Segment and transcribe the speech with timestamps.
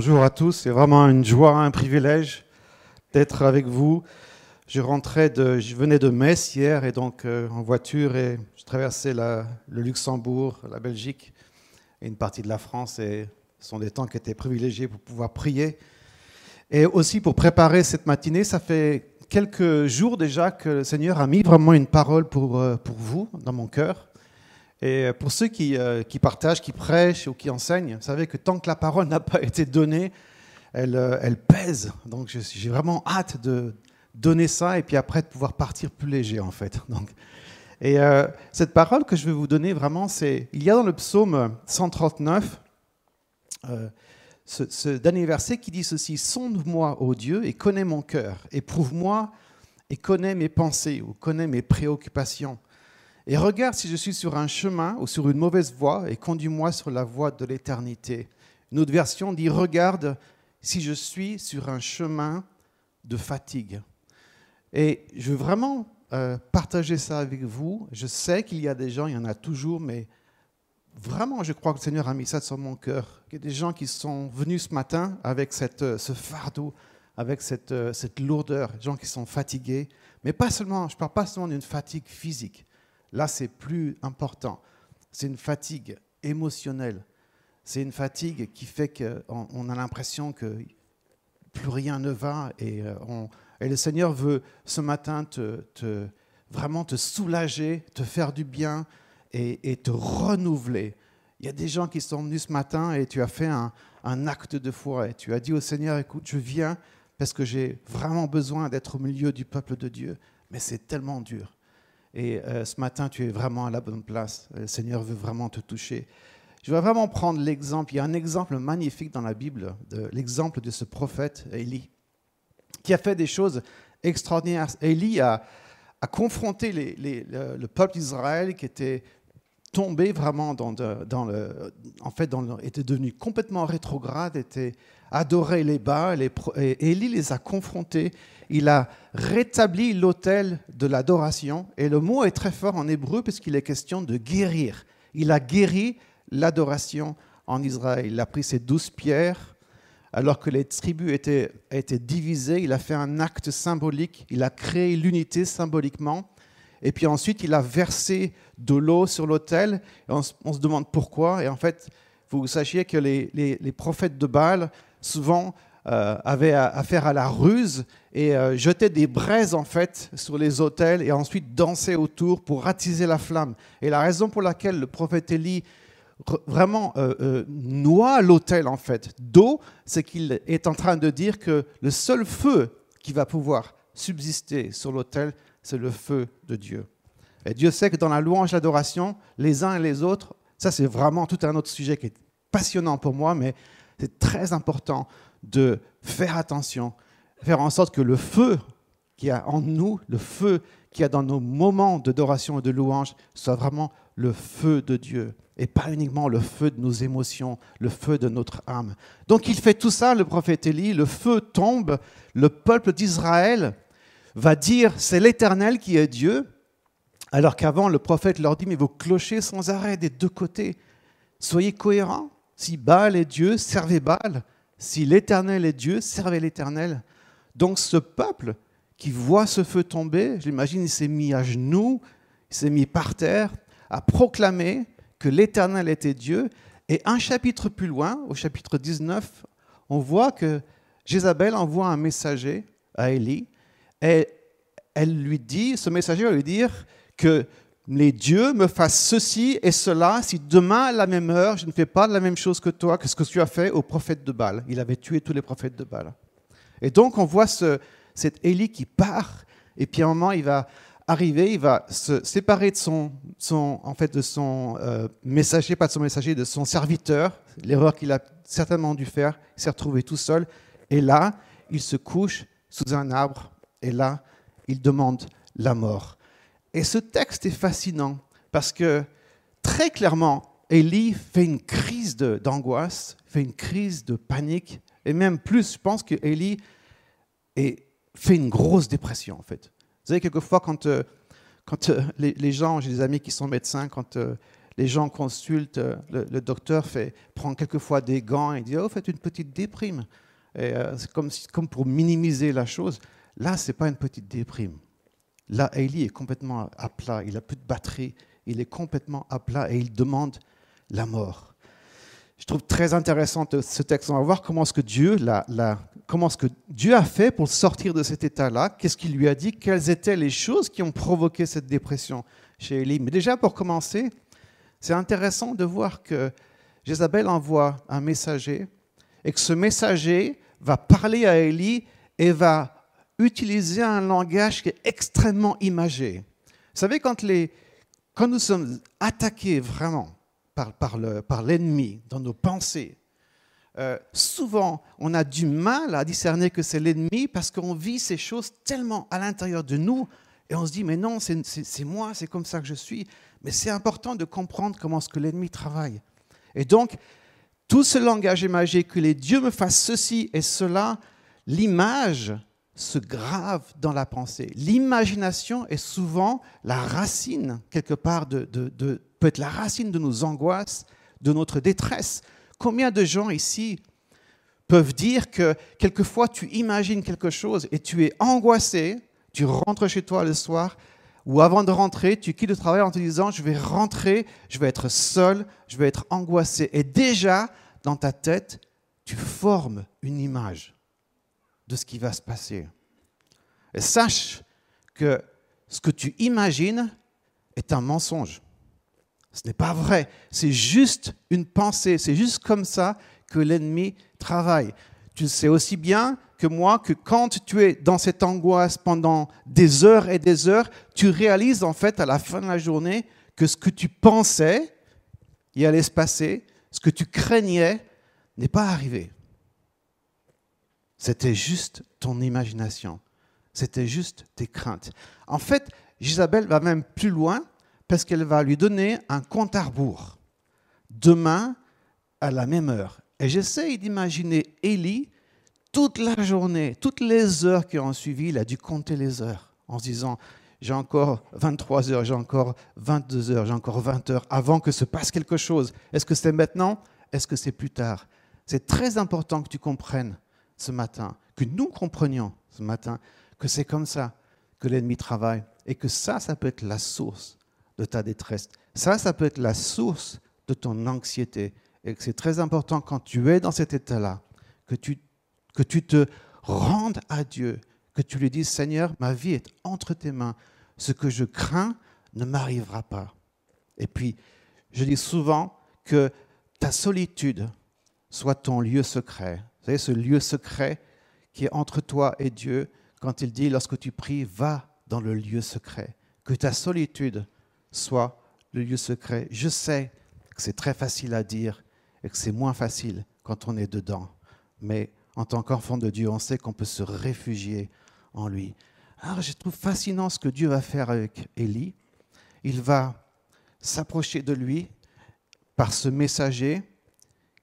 [0.00, 0.52] bonjour à tous.
[0.52, 2.46] C'est vraiment une joie, un privilège
[3.12, 4.02] d'être avec vous.
[4.66, 8.64] Je rentrais de, je venais de Metz hier et donc euh, en voiture et je
[8.64, 11.34] traversais le Luxembourg, la Belgique
[12.00, 13.28] et une partie de la France et
[13.58, 15.76] ce sont des temps qui étaient privilégiés pour pouvoir prier
[16.70, 18.42] et aussi pour préparer cette matinée.
[18.42, 22.76] Ça fait quelques jours déjà que le Seigneur a mis vraiment une parole pour, euh,
[22.76, 24.09] pour vous dans mon cœur.
[24.82, 28.36] Et pour ceux qui, euh, qui, partagent, qui prêchent ou qui enseignent, vous savez que
[28.36, 30.10] tant que la parole n'a pas été donnée,
[30.72, 31.92] elle, euh, pèse.
[32.06, 33.74] Donc j'ai vraiment hâte de
[34.14, 36.80] donner ça et puis après de pouvoir partir plus léger en fait.
[37.82, 40.82] Et euh, cette parole que je vais vous donner vraiment, c'est il y a dans
[40.82, 42.60] le psaume 139
[44.46, 49.30] ce, ce, dernier verset qui dit ceci Sonde-moi, ô Dieu, et connais mon cœur, éprouve-moi
[49.90, 52.58] et connais mes pensées ou connais mes préoccupations
[53.26, 56.72] et regarde si je suis sur un chemin ou sur une mauvaise voie et conduis-moi
[56.72, 58.28] sur la voie de l'éternité.
[58.72, 60.16] Une autre version dit Regarde
[60.60, 62.44] si je suis sur un chemin
[63.04, 63.80] de fatigue.
[64.72, 67.88] Et je veux vraiment euh, partager ça avec vous.
[67.92, 70.06] Je sais qu'il y a des gens, il y en a toujours, mais
[70.94, 73.22] vraiment, je crois que le Seigneur a mis ça sur mon cœur.
[73.28, 76.74] Il y a des gens qui sont venus ce matin avec cette, euh, ce fardeau,
[77.16, 79.88] avec cette, euh, cette lourdeur, des gens qui sont fatigués.
[80.24, 82.66] Mais pas seulement, je ne parle pas seulement d'une fatigue physique.
[83.12, 84.62] Là, c'est plus important.
[85.12, 87.04] C'est une fatigue émotionnelle.
[87.64, 90.64] C'est une fatigue qui fait qu'on a l'impression que
[91.52, 93.26] plus rien ne va et, euh,
[93.60, 95.62] le Seigneur veut ce matin te,
[96.50, 98.86] vraiment te soulager, te faire du bien
[99.32, 100.94] et, te renouveler.
[101.40, 103.72] Il y a des gens qui sont venus ce matin et tu as fait un,
[104.02, 106.78] un acte de foi et tu as dit au Seigneur, écoute, je viens
[107.18, 110.16] parce que j'ai vraiment besoin d'être au milieu du peuple de Dieu.
[110.50, 111.54] Mais c'est tellement dur.
[112.14, 114.48] Et euh, ce matin, tu es vraiment à la bonne place.
[114.54, 116.08] Le Seigneur veut vraiment te toucher.
[116.62, 117.94] Je vais vraiment prendre l'exemple.
[117.94, 119.74] Il y a un exemple magnifique dans la Bible,
[120.12, 121.90] l'exemple de ce prophète, Élie,
[122.82, 123.62] qui a fait des choses
[124.02, 124.68] extraordinaires.
[124.82, 125.42] Élie a,
[126.12, 129.02] confronté le peuple d'Israël qui était
[129.72, 131.72] tombé vraiment dans, dans le.
[132.02, 134.72] En fait, dans était devenu complètement rétrograde, était
[135.10, 136.14] adoré les bas.
[136.16, 138.12] et Élie les a confrontés
[138.50, 141.66] il a rétabli l'autel de l'adoration.
[141.78, 144.84] Et le mot est très fort en hébreu puisqu'il est question de guérir.
[145.14, 145.98] Il a guéri
[146.30, 147.14] l'adoration
[147.46, 148.06] en Israël.
[148.06, 149.56] Il a pris ses douze pierres,
[150.12, 152.60] alors que les tribus étaient, étaient divisées.
[152.60, 154.26] Il a fait un acte symbolique.
[154.30, 156.28] Il a créé l'unité symboliquement.
[156.82, 159.80] Et puis ensuite, il a versé de l'eau sur l'autel.
[160.08, 161.44] On, on, se demande pourquoi.
[161.44, 161.88] Et en fait,
[162.30, 164.70] vous sachiez que les, les prophètes de Baal,
[165.00, 165.54] souvent,
[165.86, 170.60] euh, avait affaire à la ruse et euh, jetait des braises en fait sur les
[170.60, 173.54] autels et ensuite dansait autour pour attiser la flamme.
[173.80, 175.64] Et la raison pour laquelle le prophète Élie
[176.46, 181.64] vraiment euh, noie l'autel en fait d'eau, c'est qu'il est en train de dire que
[181.80, 185.32] le seul feu qui va pouvoir subsister sur l'autel,
[185.62, 186.86] c'est le feu de Dieu.
[187.46, 190.84] Et Dieu sait que dans la louange, l'adoration, les uns et les autres, ça c'est
[190.84, 192.16] vraiment tout un autre sujet qui est
[192.50, 193.54] passionnant pour moi, mais
[194.00, 195.06] c'est très important
[195.42, 196.94] de faire attention,
[197.42, 198.58] faire en sorte que le feu
[199.16, 202.62] qui y a en nous, le feu qui y a dans nos moments d'adoration et
[202.62, 206.90] de louange, soit vraiment le feu de Dieu et pas uniquement le feu de nos
[206.90, 208.94] émotions, le feu de notre âme.
[209.28, 211.98] Donc il fait tout ça, le prophète Élie, le feu tombe,
[212.32, 213.74] le peuple d'Israël
[214.34, 216.48] va dire c'est l'Éternel qui est Dieu,
[217.32, 220.78] alors qu'avant le prophète leur dit mais vos clochers sans arrêt des deux côtés,
[221.38, 222.30] soyez cohérents.
[222.60, 224.42] Si Baal est Dieu, servez Baal.
[224.76, 227.02] Si l'Éternel est Dieu, servez l'Éternel.
[227.56, 228.54] Donc ce peuple
[228.98, 232.02] qui voit ce feu tomber, j'imagine, il s'est mis à genoux,
[232.50, 233.50] il s'est mis par terre,
[233.88, 234.84] à proclamer
[235.18, 236.50] que l'Éternel était Dieu.
[236.90, 239.46] Et un chapitre plus loin, au chapitre 19,
[239.88, 240.60] on voit que
[241.06, 243.48] Jézabel envoie un messager à Élie
[244.02, 244.28] et
[244.92, 246.86] elle lui dit, ce messager va lui dire
[247.16, 247.46] que
[247.92, 251.72] les dieux me fassent ceci et cela si demain, à la même heure, je ne
[251.72, 254.22] fais pas la même chose que toi, que ce que tu as fait au prophète
[254.22, 254.64] de Baal.
[254.68, 256.14] Il avait tué tous les prophètes de Baal.
[256.80, 257.80] Et donc, on voit ce,
[258.14, 259.44] cet Élie qui part,
[259.76, 260.68] et puis à un moment, il va
[261.08, 265.88] arriver, il va se séparer de son, son en fait, de son euh, messager, pas
[265.88, 270.04] de son messager, de son serviteur, l'erreur qu'il a certainement dû faire, il s'est retrouvé
[270.04, 270.46] tout seul,
[270.90, 271.32] et là,
[271.72, 273.50] il se couche sous un arbre,
[273.82, 274.22] et là,
[274.68, 275.24] il demande
[275.56, 276.16] la mort.
[276.74, 278.18] Et ce texte est fascinant
[278.52, 279.04] parce que
[279.62, 285.72] très clairement, Élie fait une crise d'angoisse, fait une crise de panique, et même plus,
[285.72, 286.58] je pense que Élie
[287.56, 289.72] fait une grosse dépression en fait.
[289.80, 291.02] Vous savez, quelquefois, quand, euh,
[291.64, 294.34] quand euh, les, gens, j'ai des amis qui sont médecins, quand euh,
[294.76, 295.80] les gens consultent,
[296.10, 300.04] le, docteur fait, prend quelquefois des gants et dit Oh, faites une petite déprime.
[300.56, 302.98] C'est comme, comme pour minimiser la chose.
[303.36, 304.78] Là, ce n'est pas une petite déprime.
[305.50, 307.22] Là, Eli est complètement à plat.
[307.26, 308.14] Il n'a plus de batterie.
[308.46, 310.38] Il est complètement à plat et il demande
[310.90, 311.54] la mort.
[312.38, 314.08] Je trouve très intéressant ce texte.
[314.10, 315.16] On va voir comment ce que Dieu,
[316.06, 318.70] comment ce que Dieu a fait pour sortir de cet état-là.
[318.70, 319.52] Qu'est-ce qu'il lui a dit?
[319.52, 322.24] Quelles étaient les choses qui ont provoqué cette dépression
[322.58, 324.08] chez Élie Mais déjà, pour commencer,
[324.78, 326.30] c'est intéressant de voir que
[326.84, 328.68] Jézabel envoie un messager
[329.24, 331.84] et que ce messager va parler à Élie
[332.18, 332.79] et va
[333.20, 336.24] utiliser un langage qui est extrêmement imagé.
[336.74, 337.52] Vous savez, quand, les,
[338.14, 340.16] quand nous sommes attaqués vraiment
[340.54, 342.96] par, par l'ennemi dans nos pensées,
[343.78, 348.16] euh, souvent on a du mal à discerner que c'est l'ennemi parce qu'on vit ces
[348.16, 350.08] choses tellement à l'intérieur de nous
[350.50, 353.06] et on se dit, mais non, c'est moi, c'est comme ça que je suis.
[353.42, 356.02] Mais c'est important de comprendre comment ce que l'ennemi travaille.
[356.56, 356.96] Et donc,
[357.68, 360.98] tout ce langage imagé, que les dieux me fassent ceci et cela,
[361.46, 362.34] l'image
[362.74, 364.50] se grave dans la pensée.
[364.54, 368.44] L'imagination est souvent la racine, quelque part, de,
[369.20, 370.86] peut être la racine de nos angoisses,
[371.20, 372.22] de notre détresse.
[372.58, 373.80] Combien de gens ici
[374.68, 378.96] peuvent dire que quelquefois tu imagines quelque chose et tu es angoissé,
[379.32, 380.76] tu rentres chez toi le soir,
[381.26, 384.58] ou avant de rentrer, tu quittes le travail en te disant, je vais rentrer, je
[384.58, 386.70] vais être seul, je vais être angoissé.
[386.72, 387.50] Et déjà,
[387.82, 388.60] dans ta tête,
[389.04, 390.79] tu formes une image
[391.70, 392.66] de ce qui va se passer.
[393.72, 394.42] Et sache
[394.92, 395.22] que
[395.68, 396.90] ce que tu imagines
[397.54, 398.42] est un mensonge.
[399.32, 400.08] Ce n'est pas vrai.
[400.32, 401.96] C'est juste une pensée.
[401.96, 404.74] C'est juste comme ça que l'ennemi travaille.
[405.14, 409.84] Tu sais aussi bien que moi que quand tu es dans cette angoisse pendant des
[409.84, 413.06] heures et des heures, tu réalises en fait à la fin de la journée
[413.36, 414.74] que ce que tu pensais
[415.54, 417.86] y allait se passer, ce que tu craignais
[418.36, 419.12] n'est pas arrivé.
[421.00, 423.00] C'était juste ton imagination.
[423.54, 424.92] C'était juste tes craintes.
[425.26, 425.66] En fait,
[425.98, 427.42] Isabelle va même plus loin
[427.88, 430.18] parce qu'elle va lui donner un compte à rebours.
[430.90, 431.56] Demain,
[432.20, 433.00] à la même heure.
[433.18, 435.08] Et j'essaye d'imaginer Élie
[435.72, 439.54] toute la journée, toutes les heures qui ont suivi, il a dû compter les heures
[439.68, 440.18] en se disant,
[440.60, 444.84] j'ai encore 23 heures, j'ai encore 22 heures, j'ai encore 20 heures avant que se
[444.84, 445.72] passe quelque chose.
[445.94, 446.82] Est-ce que c'est maintenant?
[447.10, 448.06] Est-ce que c'est plus tard?
[448.44, 450.18] C'est très important que tu comprennes
[450.60, 452.98] ce matin, que nous comprenions ce matin,
[453.38, 454.14] que c'est comme ça
[454.58, 457.38] que l'ennemi travaille et que ça, ça peut être la source
[457.78, 458.48] de ta détresse.
[458.74, 461.54] Ça, ça peut être la source de ton anxiété.
[461.84, 464.20] Et que c'est très important quand tu es dans cet état-là,
[464.66, 464.98] que tu
[465.54, 466.06] que tu te
[466.42, 467.60] rendes à Dieu,
[467.94, 470.36] que tu lui dises, Seigneur, ma vie est entre tes mains,
[470.76, 471.76] ce que je crains
[472.14, 473.14] ne m'arrivera pas.
[473.78, 474.16] Et puis,
[474.72, 476.10] je dis souvent que
[476.58, 477.48] ta solitude
[478.10, 479.42] soit ton lieu secret.
[479.60, 480.80] Vous savez, ce lieu secret
[481.32, 482.70] qui est entre toi et Dieu,
[483.00, 485.96] quand il dit, lorsque tu pries, va dans le lieu secret.
[486.24, 487.26] Que ta solitude
[487.70, 488.20] soit
[488.52, 489.28] le lieu secret.
[489.30, 489.92] Je sais
[490.34, 491.62] que c'est très facile à dire
[492.02, 494.10] et que c'est moins facile quand on est dedans.
[494.60, 497.70] Mais en tant qu'enfant de Dieu, on sait qu'on peut se réfugier
[498.14, 498.54] en lui.
[498.98, 501.74] Alors je trouve fascinant ce que Dieu va faire avec Élie.
[502.44, 503.06] Il va
[503.60, 504.68] s'approcher de lui
[505.56, 506.62] par ce messager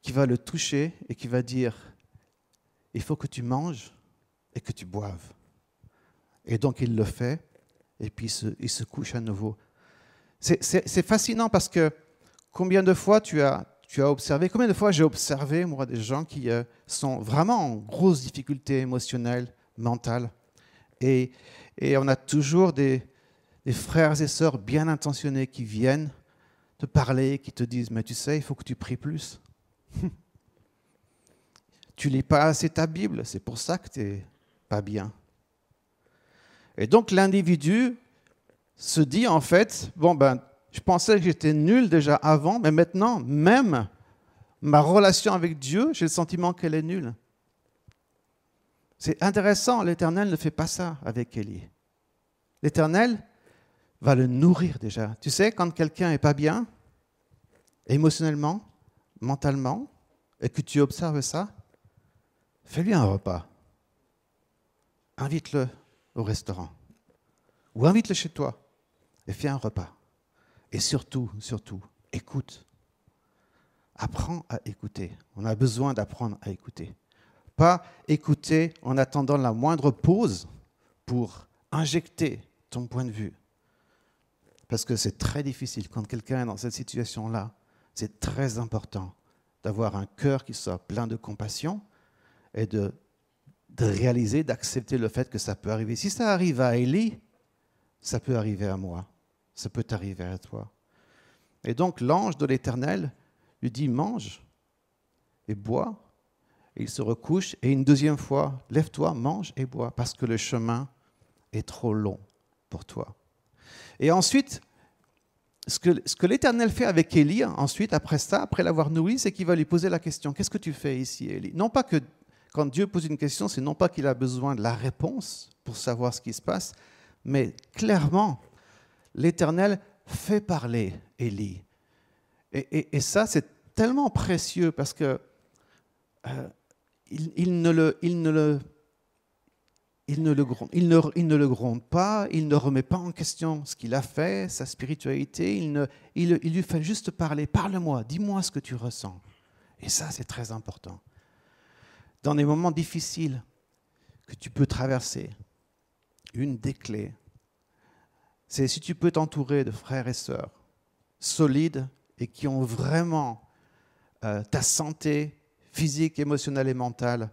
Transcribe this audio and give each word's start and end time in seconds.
qui 0.02 0.12
va 0.12 0.26
le 0.26 0.38
toucher 0.38 0.94
et 1.10 1.16
qui 1.16 1.28
va 1.28 1.42
dire, 1.42 1.76
il 2.98 3.04
faut 3.04 3.16
que 3.16 3.28
tu 3.28 3.44
manges 3.44 3.94
et 4.56 4.60
que 4.60 4.72
tu 4.72 4.84
boives. 4.84 5.32
Et 6.46 6.58
donc 6.58 6.82
il 6.82 6.96
le 6.96 7.04
fait, 7.04 7.40
et 8.00 8.10
puis 8.10 8.26
il 8.60 8.70
se, 8.70 8.84
couche 8.84 9.14
à 9.14 9.22
nouveau. 9.22 9.56
C'est 10.40 11.06
fascinant 11.06 11.48
parce 11.48 11.70
que 11.70 11.92
combien 12.52 12.82
de 12.82 12.96
fois 12.96 13.22
tu 13.22 13.42
as, 13.44 13.68
tu 13.88 14.02
as 14.02 14.10
observé, 14.10 14.50
combien 14.50 14.68
de 14.68 14.74
fois 14.74 14.92
j'ai 14.92 15.04
observé, 15.04 15.64
moi, 15.66 15.86
des 15.86 16.02
gens 16.02 16.26
qui 16.26 16.50
euh, 16.50 16.64
sont 16.88 17.20
vraiment 17.20 17.60
en 17.60 17.76
grosse 17.76 18.22
difficulté 18.22 18.80
émotionnelle, 18.80 19.54
mentale. 19.78 20.32
Et, 21.00 21.32
et 21.78 21.98
on 21.98 22.08
a 22.08 22.16
toujours 22.16 22.74
des, 22.74 23.04
des, 23.64 23.74
frères 23.74 24.20
et 24.20 24.28
sœurs 24.28 24.58
bien 24.58 24.88
intentionnés 24.88 25.46
qui 25.46 25.64
viennent 25.64 26.10
te 26.80 26.88
parler, 26.88 27.38
qui 27.38 27.52
te 27.52 27.64
disent, 27.64 27.92
mais 27.92 28.02
tu 28.02 28.16
sais, 28.16 28.38
il 28.38 28.44
faut 28.44 28.56
que 28.56 28.64
tu 28.64 28.76
pries 28.76 28.98
plus. 28.98 29.40
tu 31.98 32.08
lis 32.08 32.24
pas 32.24 32.44
assez 32.44 32.70
ta 32.70 32.88
Bible, 32.88 33.26
c'est 33.26 33.40
pour 33.40 33.58
ça 33.58 33.78
que 33.78 33.90
tu 33.90 34.00
n'es 34.00 34.26
pas 34.70 34.82
bien. 34.82 35.12
Et 36.78 36.88
donc 36.88 37.12
l'individu 37.12 37.98
se 38.78 39.02
dit 39.02 39.28
en 39.28 39.42
fait, 39.42 39.92
bon 39.98 40.16
ben 40.16 40.40
je 40.72 40.80
pensais 40.80 41.18
que 41.18 41.24
j'étais 41.24 41.54
nul 41.54 41.90
déjà 41.90 42.16
avant, 42.16 42.60
mais 42.60 42.72
maintenant, 42.72 43.20
même 43.20 43.88
ma 44.62 44.80
relation 44.80 45.34
avec 45.34 45.58
Dieu, 45.58 45.90
j'ai 45.94 46.06
le 46.06 46.10
sentiment 46.10 46.54
qu'elle 46.54 46.76
est 46.76 46.84
nulle. 46.84 47.16
C'est 49.00 49.22
intéressant, 49.24 49.82
l'Éternel 49.82 50.30
ne 50.30 50.36
fait 50.36 50.52
pas 50.52 50.68
ça 50.68 50.98
avec 51.04 51.36
Élie. 51.36 51.68
L'Éternel 52.62 53.18
va 54.02 54.14
le 54.14 54.28
nourrir 54.28 54.78
déjà. 54.80 55.16
Tu 55.20 55.32
sais, 55.32 55.52
quand 55.52 55.72
quelqu'un 55.72 56.10
n'est 56.10 56.18
pas 56.20 56.34
bien, 56.34 56.68
émotionnellement, 57.88 58.64
mentalement, 59.20 59.88
et 60.40 60.50
que 60.50 60.62
tu 60.62 60.80
observes 60.80 61.22
ça, 61.22 61.50
fais-lui 62.68 62.94
un 62.94 63.06
repas. 63.06 63.48
Invite-le 65.18 65.68
au 66.16 66.24
restaurant. 66.24 66.70
Ou 67.74 67.88
invite-le 67.88 68.14
chez 68.14 68.30
toi 68.30 68.62
et 69.26 69.34
fais 69.34 69.48
un 69.48 69.58
repas. 69.58 69.96
Et 70.72 70.80
surtout, 70.80 71.32
surtout, 71.40 71.84
écoute. 72.12 72.66
Apprends 73.96 74.46
à 74.50 74.60
écouter. 74.66 75.18
On 75.36 75.46
a 75.46 75.56
besoin 75.56 75.94
d'apprendre 75.94 76.38
à 76.42 76.52
écouter. 76.52 76.94
Pas 77.56 77.84
écouter 78.08 78.74
en 78.84 78.98
attendant 78.98 79.38
la 79.38 79.54
moindre 79.54 79.90
pause 79.90 80.48
pour 81.06 81.48
injecter 81.72 82.42
ton 82.70 82.86
point 82.86 83.06
de 83.06 83.12
vue. 83.12 83.34
Parce 84.68 84.86
que 84.86 84.96
c'est 84.96 85.18
très 85.18 85.42
difficile 85.42 85.90
quand 85.90 86.06
quelqu'un 86.06 86.44
est 86.44 86.46
dans 86.46 86.58
cette 86.58 86.74
situation-là. 86.74 87.56
C'est 87.96 88.20
très 88.20 88.60
important 88.60 89.16
d'avoir 89.64 89.96
un 89.96 90.06
cœur 90.06 90.46
qui 90.46 90.54
soit 90.54 90.78
plein 90.78 91.08
de 91.08 91.16
compassion 91.16 91.82
et 92.58 92.66
de, 92.66 92.92
réaliser, 93.80 94.44
d'accepter 94.44 94.98
le 94.98 95.08
fait 95.08 95.30
que 95.30 95.38
ça 95.38 95.56
peut 95.56 95.72
arriver. 95.72 95.96
Si 95.96 96.10
ça 96.10 96.34
arrive 96.34 96.60
à 96.60 96.76
Élie, 96.76 97.20
ça 98.02 98.20
peut 98.20 98.36
arriver 98.36 98.66
à 98.66 98.76
moi, 98.76 99.08
ça 99.54 99.70
peut 99.70 99.86
arriver 99.92 100.24
à 100.24 100.40
toi. 100.40 100.72
Et 101.64 101.76
donc 101.76 102.02
l'ange 102.02 102.38
de 102.38 102.48
l'Éternel 102.48 103.14
lui 103.62 103.70
dit, 103.70 103.88
mange 103.88 104.44
et 105.48 105.56
bois. 105.56 106.04
Il 106.76 106.90
se 106.90 107.02
recouche 107.02 107.56
et 107.62 107.72
une 107.72 107.84
deuxième 107.84 108.18
fois, 108.18 108.66
lève-toi, 108.70 109.14
mange 109.14 109.54
et 109.56 109.66
bois, 109.66 109.96
parce 109.96 110.14
que 110.14 110.26
le 110.26 110.38
chemin 110.38 110.90
est 111.54 111.68
trop 111.68 111.94
long 111.94 112.20
pour 112.70 112.86
toi. 112.86 113.16
Et 114.00 114.12
ensuite, 114.12 114.62
ce 115.68 115.80
que, 115.80 116.02
ce 116.06 116.16
que 116.16 116.26
l'Éternel 116.26 116.72
fait 116.72 116.86
avec 116.86 117.16
Élie, 117.16 117.44
ensuite, 117.44 117.94
après 117.94 118.20
ça, 118.20 118.42
après 118.42 118.64
l'avoir 118.64 118.90
nourri, 118.90 119.20
c'est 119.20 119.32
qu'il 119.32 119.46
va 119.46 119.56
lui 119.56 119.66
poser 119.66 119.90
la 119.90 120.00
question, 120.00 120.34
qu'est-ce 120.34 120.50
que 120.50 120.58
tu 120.58 120.74
fais 120.74 121.00
ici, 121.00 121.30
Élie? 121.30 121.52
Non 121.54 121.70
pas 121.70 121.84
que 121.84 121.98
quand 122.54 122.66
Dieu 122.66 122.88
pose 122.88 123.06
une 123.06 123.18
question, 123.18 123.48
c'est 123.48 123.62
non 123.62 123.76
pas 123.76 123.90
qu'il 123.90 124.08
a 124.08 124.14
besoin 124.14 124.56
de 124.56 124.62
la 124.62 124.74
réponse 124.74 125.50
pour 125.64 125.78
savoir 125.78 126.14
ce 126.14 126.22
qui 126.22 126.34
se 126.34 126.42
passe, 126.42 126.74
mais 127.26 127.56
clairement, 127.74 128.40
l'Éternel 129.14 129.80
fait 130.06 130.42
parler 130.42 130.94
Élie. 131.20 131.62
Et, 132.54 133.02
ça, 133.02 133.28
c'est 133.28 133.46
tellement 133.76 134.10
précieux 134.10 134.72
parce 134.72 134.94
que 134.94 135.20
euh, 136.26 136.50
il, 137.12 137.62
ne 137.62 137.70
le, 137.70 137.98
il 138.02 138.22
ne 138.22 138.30
le 138.30 138.60
il 140.08 140.24
ne, 140.24 140.32
le 140.32 140.46
gronde, 140.46 140.70
il, 140.72 140.88
ne, 140.88 141.02
il 141.16 141.28
ne, 141.28 141.36
le 141.36 141.50
gronde 141.50 141.84
pas, 141.84 142.28
il 142.32 142.48
ne 142.48 142.56
remet 142.56 142.82
pas 142.82 142.98
en 142.98 143.12
question 143.12 143.66
ce 143.66 143.76
qu'il 143.76 143.94
a 143.94 144.02
fait, 144.02 144.50
sa 144.50 144.66
spiritualité, 144.66 145.58
il, 145.58 145.74
ne, 145.74 145.86
il 146.16 146.38
lui 146.38 146.64
fait 146.64 146.82
juste 146.82 147.12
parler, 147.12 147.46
parle-moi, 147.46 148.06
dis-moi 148.06 148.42
ce 148.42 148.50
que 148.50 148.60
tu 148.60 148.74
ressens. 148.74 149.22
Et 149.82 149.90
ça, 149.90 150.10
c'est 150.10 150.24
très 150.24 150.54
important. 150.54 151.02
Dans 152.24 152.36
des 152.36 152.46
moments 152.46 152.72
difficiles 152.72 153.44
que 154.26 154.36
tu 154.36 154.50
peux 154.50 154.66
traverser, 154.66 155.30
une 156.34 156.58
des 156.58 156.74
clés, 156.74 157.14
c'est 158.48 158.68
si 158.68 158.80
tu 158.80 158.96
peux 158.96 159.12
t'entourer 159.12 159.64
de 159.64 159.72
frères 159.72 160.08
et 160.08 160.14
sœurs 160.14 160.52
solides 161.20 161.88
et 162.18 162.28
qui 162.28 162.48
ont 162.48 162.62
vraiment 162.62 163.42
euh, 164.24 164.44
ta 164.44 164.62
santé 164.62 165.38
physique, 165.72 166.20
émotionnelle 166.20 166.68
et 166.68 166.74
mentale 166.74 167.30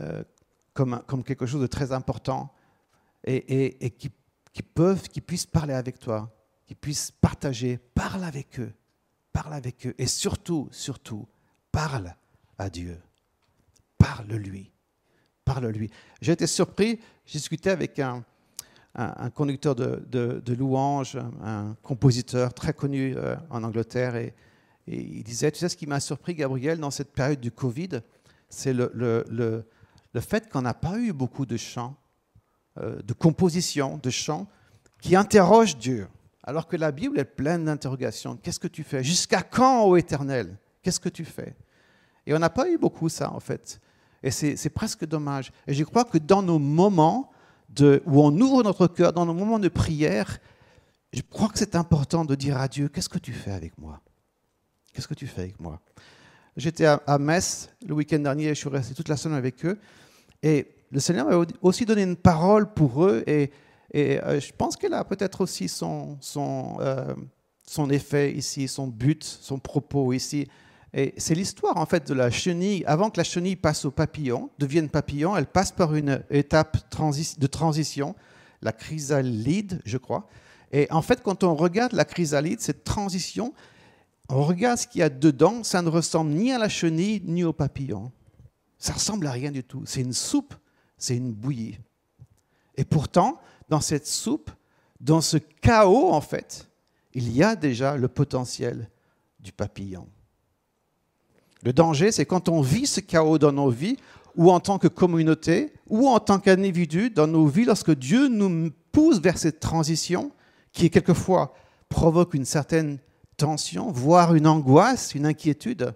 euh, 0.00 0.24
comme, 0.72 1.24
quelque 1.24 1.46
chose 1.46 1.60
de 1.60 1.66
très 1.66 1.92
important 1.92 2.52
et, 3.24 3.90
qui, 3.98 4.62
peuvent, 4.62 5.08
qui 5.08 5.20
puissent 5.20 5.46
parler 5.46 5.74
avec 5.74 5.98
toi, 5.98 6.32
qui 6.66 6.76
puissent 6.76 7.10
partager, 7.10 7.78
parle 7.78 8.22
avec 8.22 8.60
eux, 8.60 8.72
parle 9.32 9.54
avec 9.54 9.86
eux 9.86 9.94
et 9.98 10.06
surtout, 10.06 10.68
surtout, 10.70 11.26
parle 11.72 12.14
à 12.58 12.70
Dieu, 12.70 13.00
parle-lui, 13.98 14.72
parle-lui. 15.44 15.90
J'ai 16.20 16.32
été 16.32 16.46
surpris, 16.46 16.98
j'ai 17.26 17.38
discuté 17.38 17.70
avec 17.70 17.98
un, 17.98 18.24
un, 18.94 19.30
conducteur 19.30 19.74
de, 19.74 20.02
de, 20.10 20.54
louanges, 20.54 21.18
un 21.42 21.76
compositeur 21.82 22.54
très 22.54 22.72
connu 22.72 23.14
euh, 23.16 23.36
en 23.50 23.62
Angleterre, 23.62 24.16
et, 24.16 24.34
il 24.86 25.22
disait, 25.22 25.50
tu 25.50 25.58
sais 25.58 25.68
ce 25.68 25.76
qui 25.76 25.86
m'a 25.86 26.00
surpris, 26.00 26.34
Gabriel, 26.34 26.78
dans 26.78 26.90
cette 26.90 27.12
période 27.12 27.40
du 27.40 27.50
Covid, 27.50 28.00
c'est 28.48 28.72
le, 28.72 28.90
le 28.94 29.66
le 30.12 30.20
fait 30.20 30.48
qu'on 30.48 30.62
n'a 30.62 30.74
pas 30.74 30.98
eu 30.98 31.12
beaucoup 31.12 31.46
de 31.46 31.56
chants, 31.56 31.96
euh, 32.78 33.00
de 33.02 33.12
compositions, 33.12 33.98
de 34.02 34.10
chants 34.10 34.46
qui 35.00 35.16
interrogent 35.16 35.76
Dieu, 35.76 36.08
alors 36.42 36.66
que 36.66 36.76
la 36.76 36.92
Bible 36.92 37.18
est 37.18 37.24
pleine 37.24 37.64
d'interrogations. 37.64 38.36
Qu'est-ce 38.36 38.58
que 38.58 38.68
tu 38.68 38.82
fais? 38.82 39.04
Jusqu'à 39.04 39.42
quand, 39.42 39.84
ô 39.84 39.96
Éternel? 39.96 40.56
Qu'est-ce 40.82 41.00
que 41.00 41.08
tu 41.08 41.24
fais? 41.24 41.54
Et 42.26 42.34
on 42.34 42.38
n'a 42.38 42.50
pas 42.50 42.68
eu 42.68 42.78
beaucoup 42.78 43.08
ça, 43.08 43.32
en 43.32 43.40
fait. 43.40 43.80
Et 44.22 44.30
c'est 44.30 44.70
presque 44.70 45.06
dommage. 45.06 45.52
Et 45.66 45.74
je 45.74 45.84
crois 45.84 46.04
que 46.04 46.18
dans 46.18 46.42
nos 46.42 46.58
moments 46.58 47.30
de, 47.68 48.02
où 48.06 48.22
on 48.22 48.32
ouvre 48.40 48.62
notre 48.62 48.86
cœur, 48.86 49.12
dans 49.12 49.26
nos 49.26 49.34
moments 49.34 49.58
de 49.58 49.68
prière, 49.68 50.38
je 51.12 51.22
crois 51.22 51.48
que 51.48 51.58
c'est 51.58 51.76
important 51.76 52.24
de 52.24 52.34
dire 52.34 52.58
à 52.58 52.68
Dieu, 52.68 52.88
qu'est-ce 52.88 53.08
que 53.08 53.18
tu 53.18 53.32
fais 53.32 53.52
avec 53.52 53.78
moi? 53.78 54.00
Qu'est-ce 54.92 55.08
que 55.08 55.14
tu 55.14 55.26
fais 55.26 55.42
avec 55.42 55.60
moi? 55.60 55.80
J'étais 56.56 56.86
à, 56.86 57.18
Metz 57.18 57.70
le 57.86 57.94
week-end 57.94 58.18
dernier, 58.18 58.48
je 58.48 58.54
suis 58.54 58.68
resté 58.68 58.94
toute 58.94 59.08
la 59.08 59.16
semaine 59.16 59.38
avec 59.38 59.64
eux. 59.64 59.78
Et 60.42 60.66
le 60.90 60.98
Seigneur 60.98 61.26
m'a 61.26 61.46
aussi 61.62 61.84
donné 61.84 62.02
une 62.02 62.16
parole 62.16 62.72
pour 62.72 63.04
eux. 63.04 63.22
Et, 63.26 63.52
euh, 63.94 64.40
je 64.40 64.52
pense 64.52 64.76
qu'elle 64.76 64.94
a 64.94 65.04
peut-être 65.04 65.40
aussi 65.40 65.68
son, 65.68 66.18
son, 66.20 66.78
euh, 66.80 67.14
son 67.66 67.88
effet 67.90 68.32
ici, 68.32 68.66
son 68.66 68.88
but, 68.88 69.22
son 69.22 69.58
propos 69.58 70.12
ici. 70.12 70.48
Et 70.94 71.14
c'est 71.18 71.34
l'histoire 71.34 71.76
en 71.76 71.86
fait 71.86 72.06
de 72.08 72.14
la 72.14 72.30
chenille. 72.30 72.84
Avant 72.86 73.10
que 73.10 73.18
la 73.18 73.24
chenille 73.24 73.56
passe 73.56 73.84
au 73.84 73.90
papillon, 73.90 74.50
devienne 74.58 74.88
papillon, 74.88 75.36
elle 75.36 75.46
passe 75.46 75.72
par 75.72 75.94
une 75.94 76.22
étape 76.30 76.78
de 77.38 77.46
transition, 77.46 78.14
la 78.62 78.72
chrysalide, 78.72 79.80
je 79.84 79.98
crois. 79.98 80.28
Et 80.72 80.86
en 80.90 81.02
fait, 81.02 81.22
quand 81.22 81.44
on 81.44 81.54
regarde 81.54 81.92
la 81.92 82.04
chrysalide, 82.04 82.60
cette 82.60 82.84
transition, 82.84 83.54
on 84.28 84.42
regarde 84.42 84.78
ce 84.78 84.86
qu'il 84.86 85.00
y 85.00 85.04
a 85.04 85.08
dedans, 85.08 85.62
ça 85.62 85.82
ne 85.82 85.88
ressemble 85.88 86.30
ni 86.30 86.52
à 86.52 86.58
la 86.58 86.68
chenille 86.68 87.22
ni 87.24 87.44
au 87.44 87.52
papillon. 87.52 88.12
Ça 88.78 88.92
ressemble 88.92 89.26
à 89.26 89.32
rien 89.32 89.50
du 89.50 89.64
tout. 89.64 89.82
C'est 89.86 90.02
une 90.02 90.12
soupe, 90.12 90.54
c'est 90.96 91.16
une 91.16 91.32
bouillie. 91.32 91.78
Et 92.76 92.84
pourtant, 92.84 93.40
dans 93.68 93.80
cette 93.80 94.06
soupe, 94.06 94.50
dans 95.00 95.20
ce 95.20 95.36
chaos, 95.36 96.12
en 96.12 96.20
fait, 96.20 96.68
il 97.14 97.32
y 97.32 97.42
a 97.42 97.56
déjà 97.56 97.96
le 97.96 98.08
potentiel 98.08 98.90
du 99.40 99.52
papillon. 99.52 100.06
Le 101.64 101.72
danger, 101.72 102.12
c'est 102.12 102.26
quand 102.26 102.48
on 102.48 102.60
vit 102.60 102.86
ce 102.86 103.00
chaos 103.00 103.38
dans 103.38 103.52
nos 103.52 103.70
vies, 103.70 103.96
ou 104.36 104.50
en 104.50 104.60
tant 104.60 104.78
que 104.78 104.88
communauté, 104.88 105.72
ou 105.88 106.08
en 106.08 106.20
tant 106.20 106.38
qu'individu 106.38 107.10
dans 107.10 107.26
nos 107.26 107.46
vies, 107.46 107.64
lorsque 107.64 107.94
Dieu 107.94 108.28
nous 108.28 108.70
pousse 108.92 109.20
vers 109.20 109.38
cette 109.38 109.58
transition 109.58 110.30
qui, 110.72 110.90
quelquefois, 110.90 111.54
provoque 111.88 112.34
une 112.34 112.44
certaine 112.44 112.98
tension, 113.36 113.90
voire 113.90 114.34
une 114.34 114.46
angoisse, 114.46 115.14
une 115.14 115.26
inquiétude, 115.26 115.94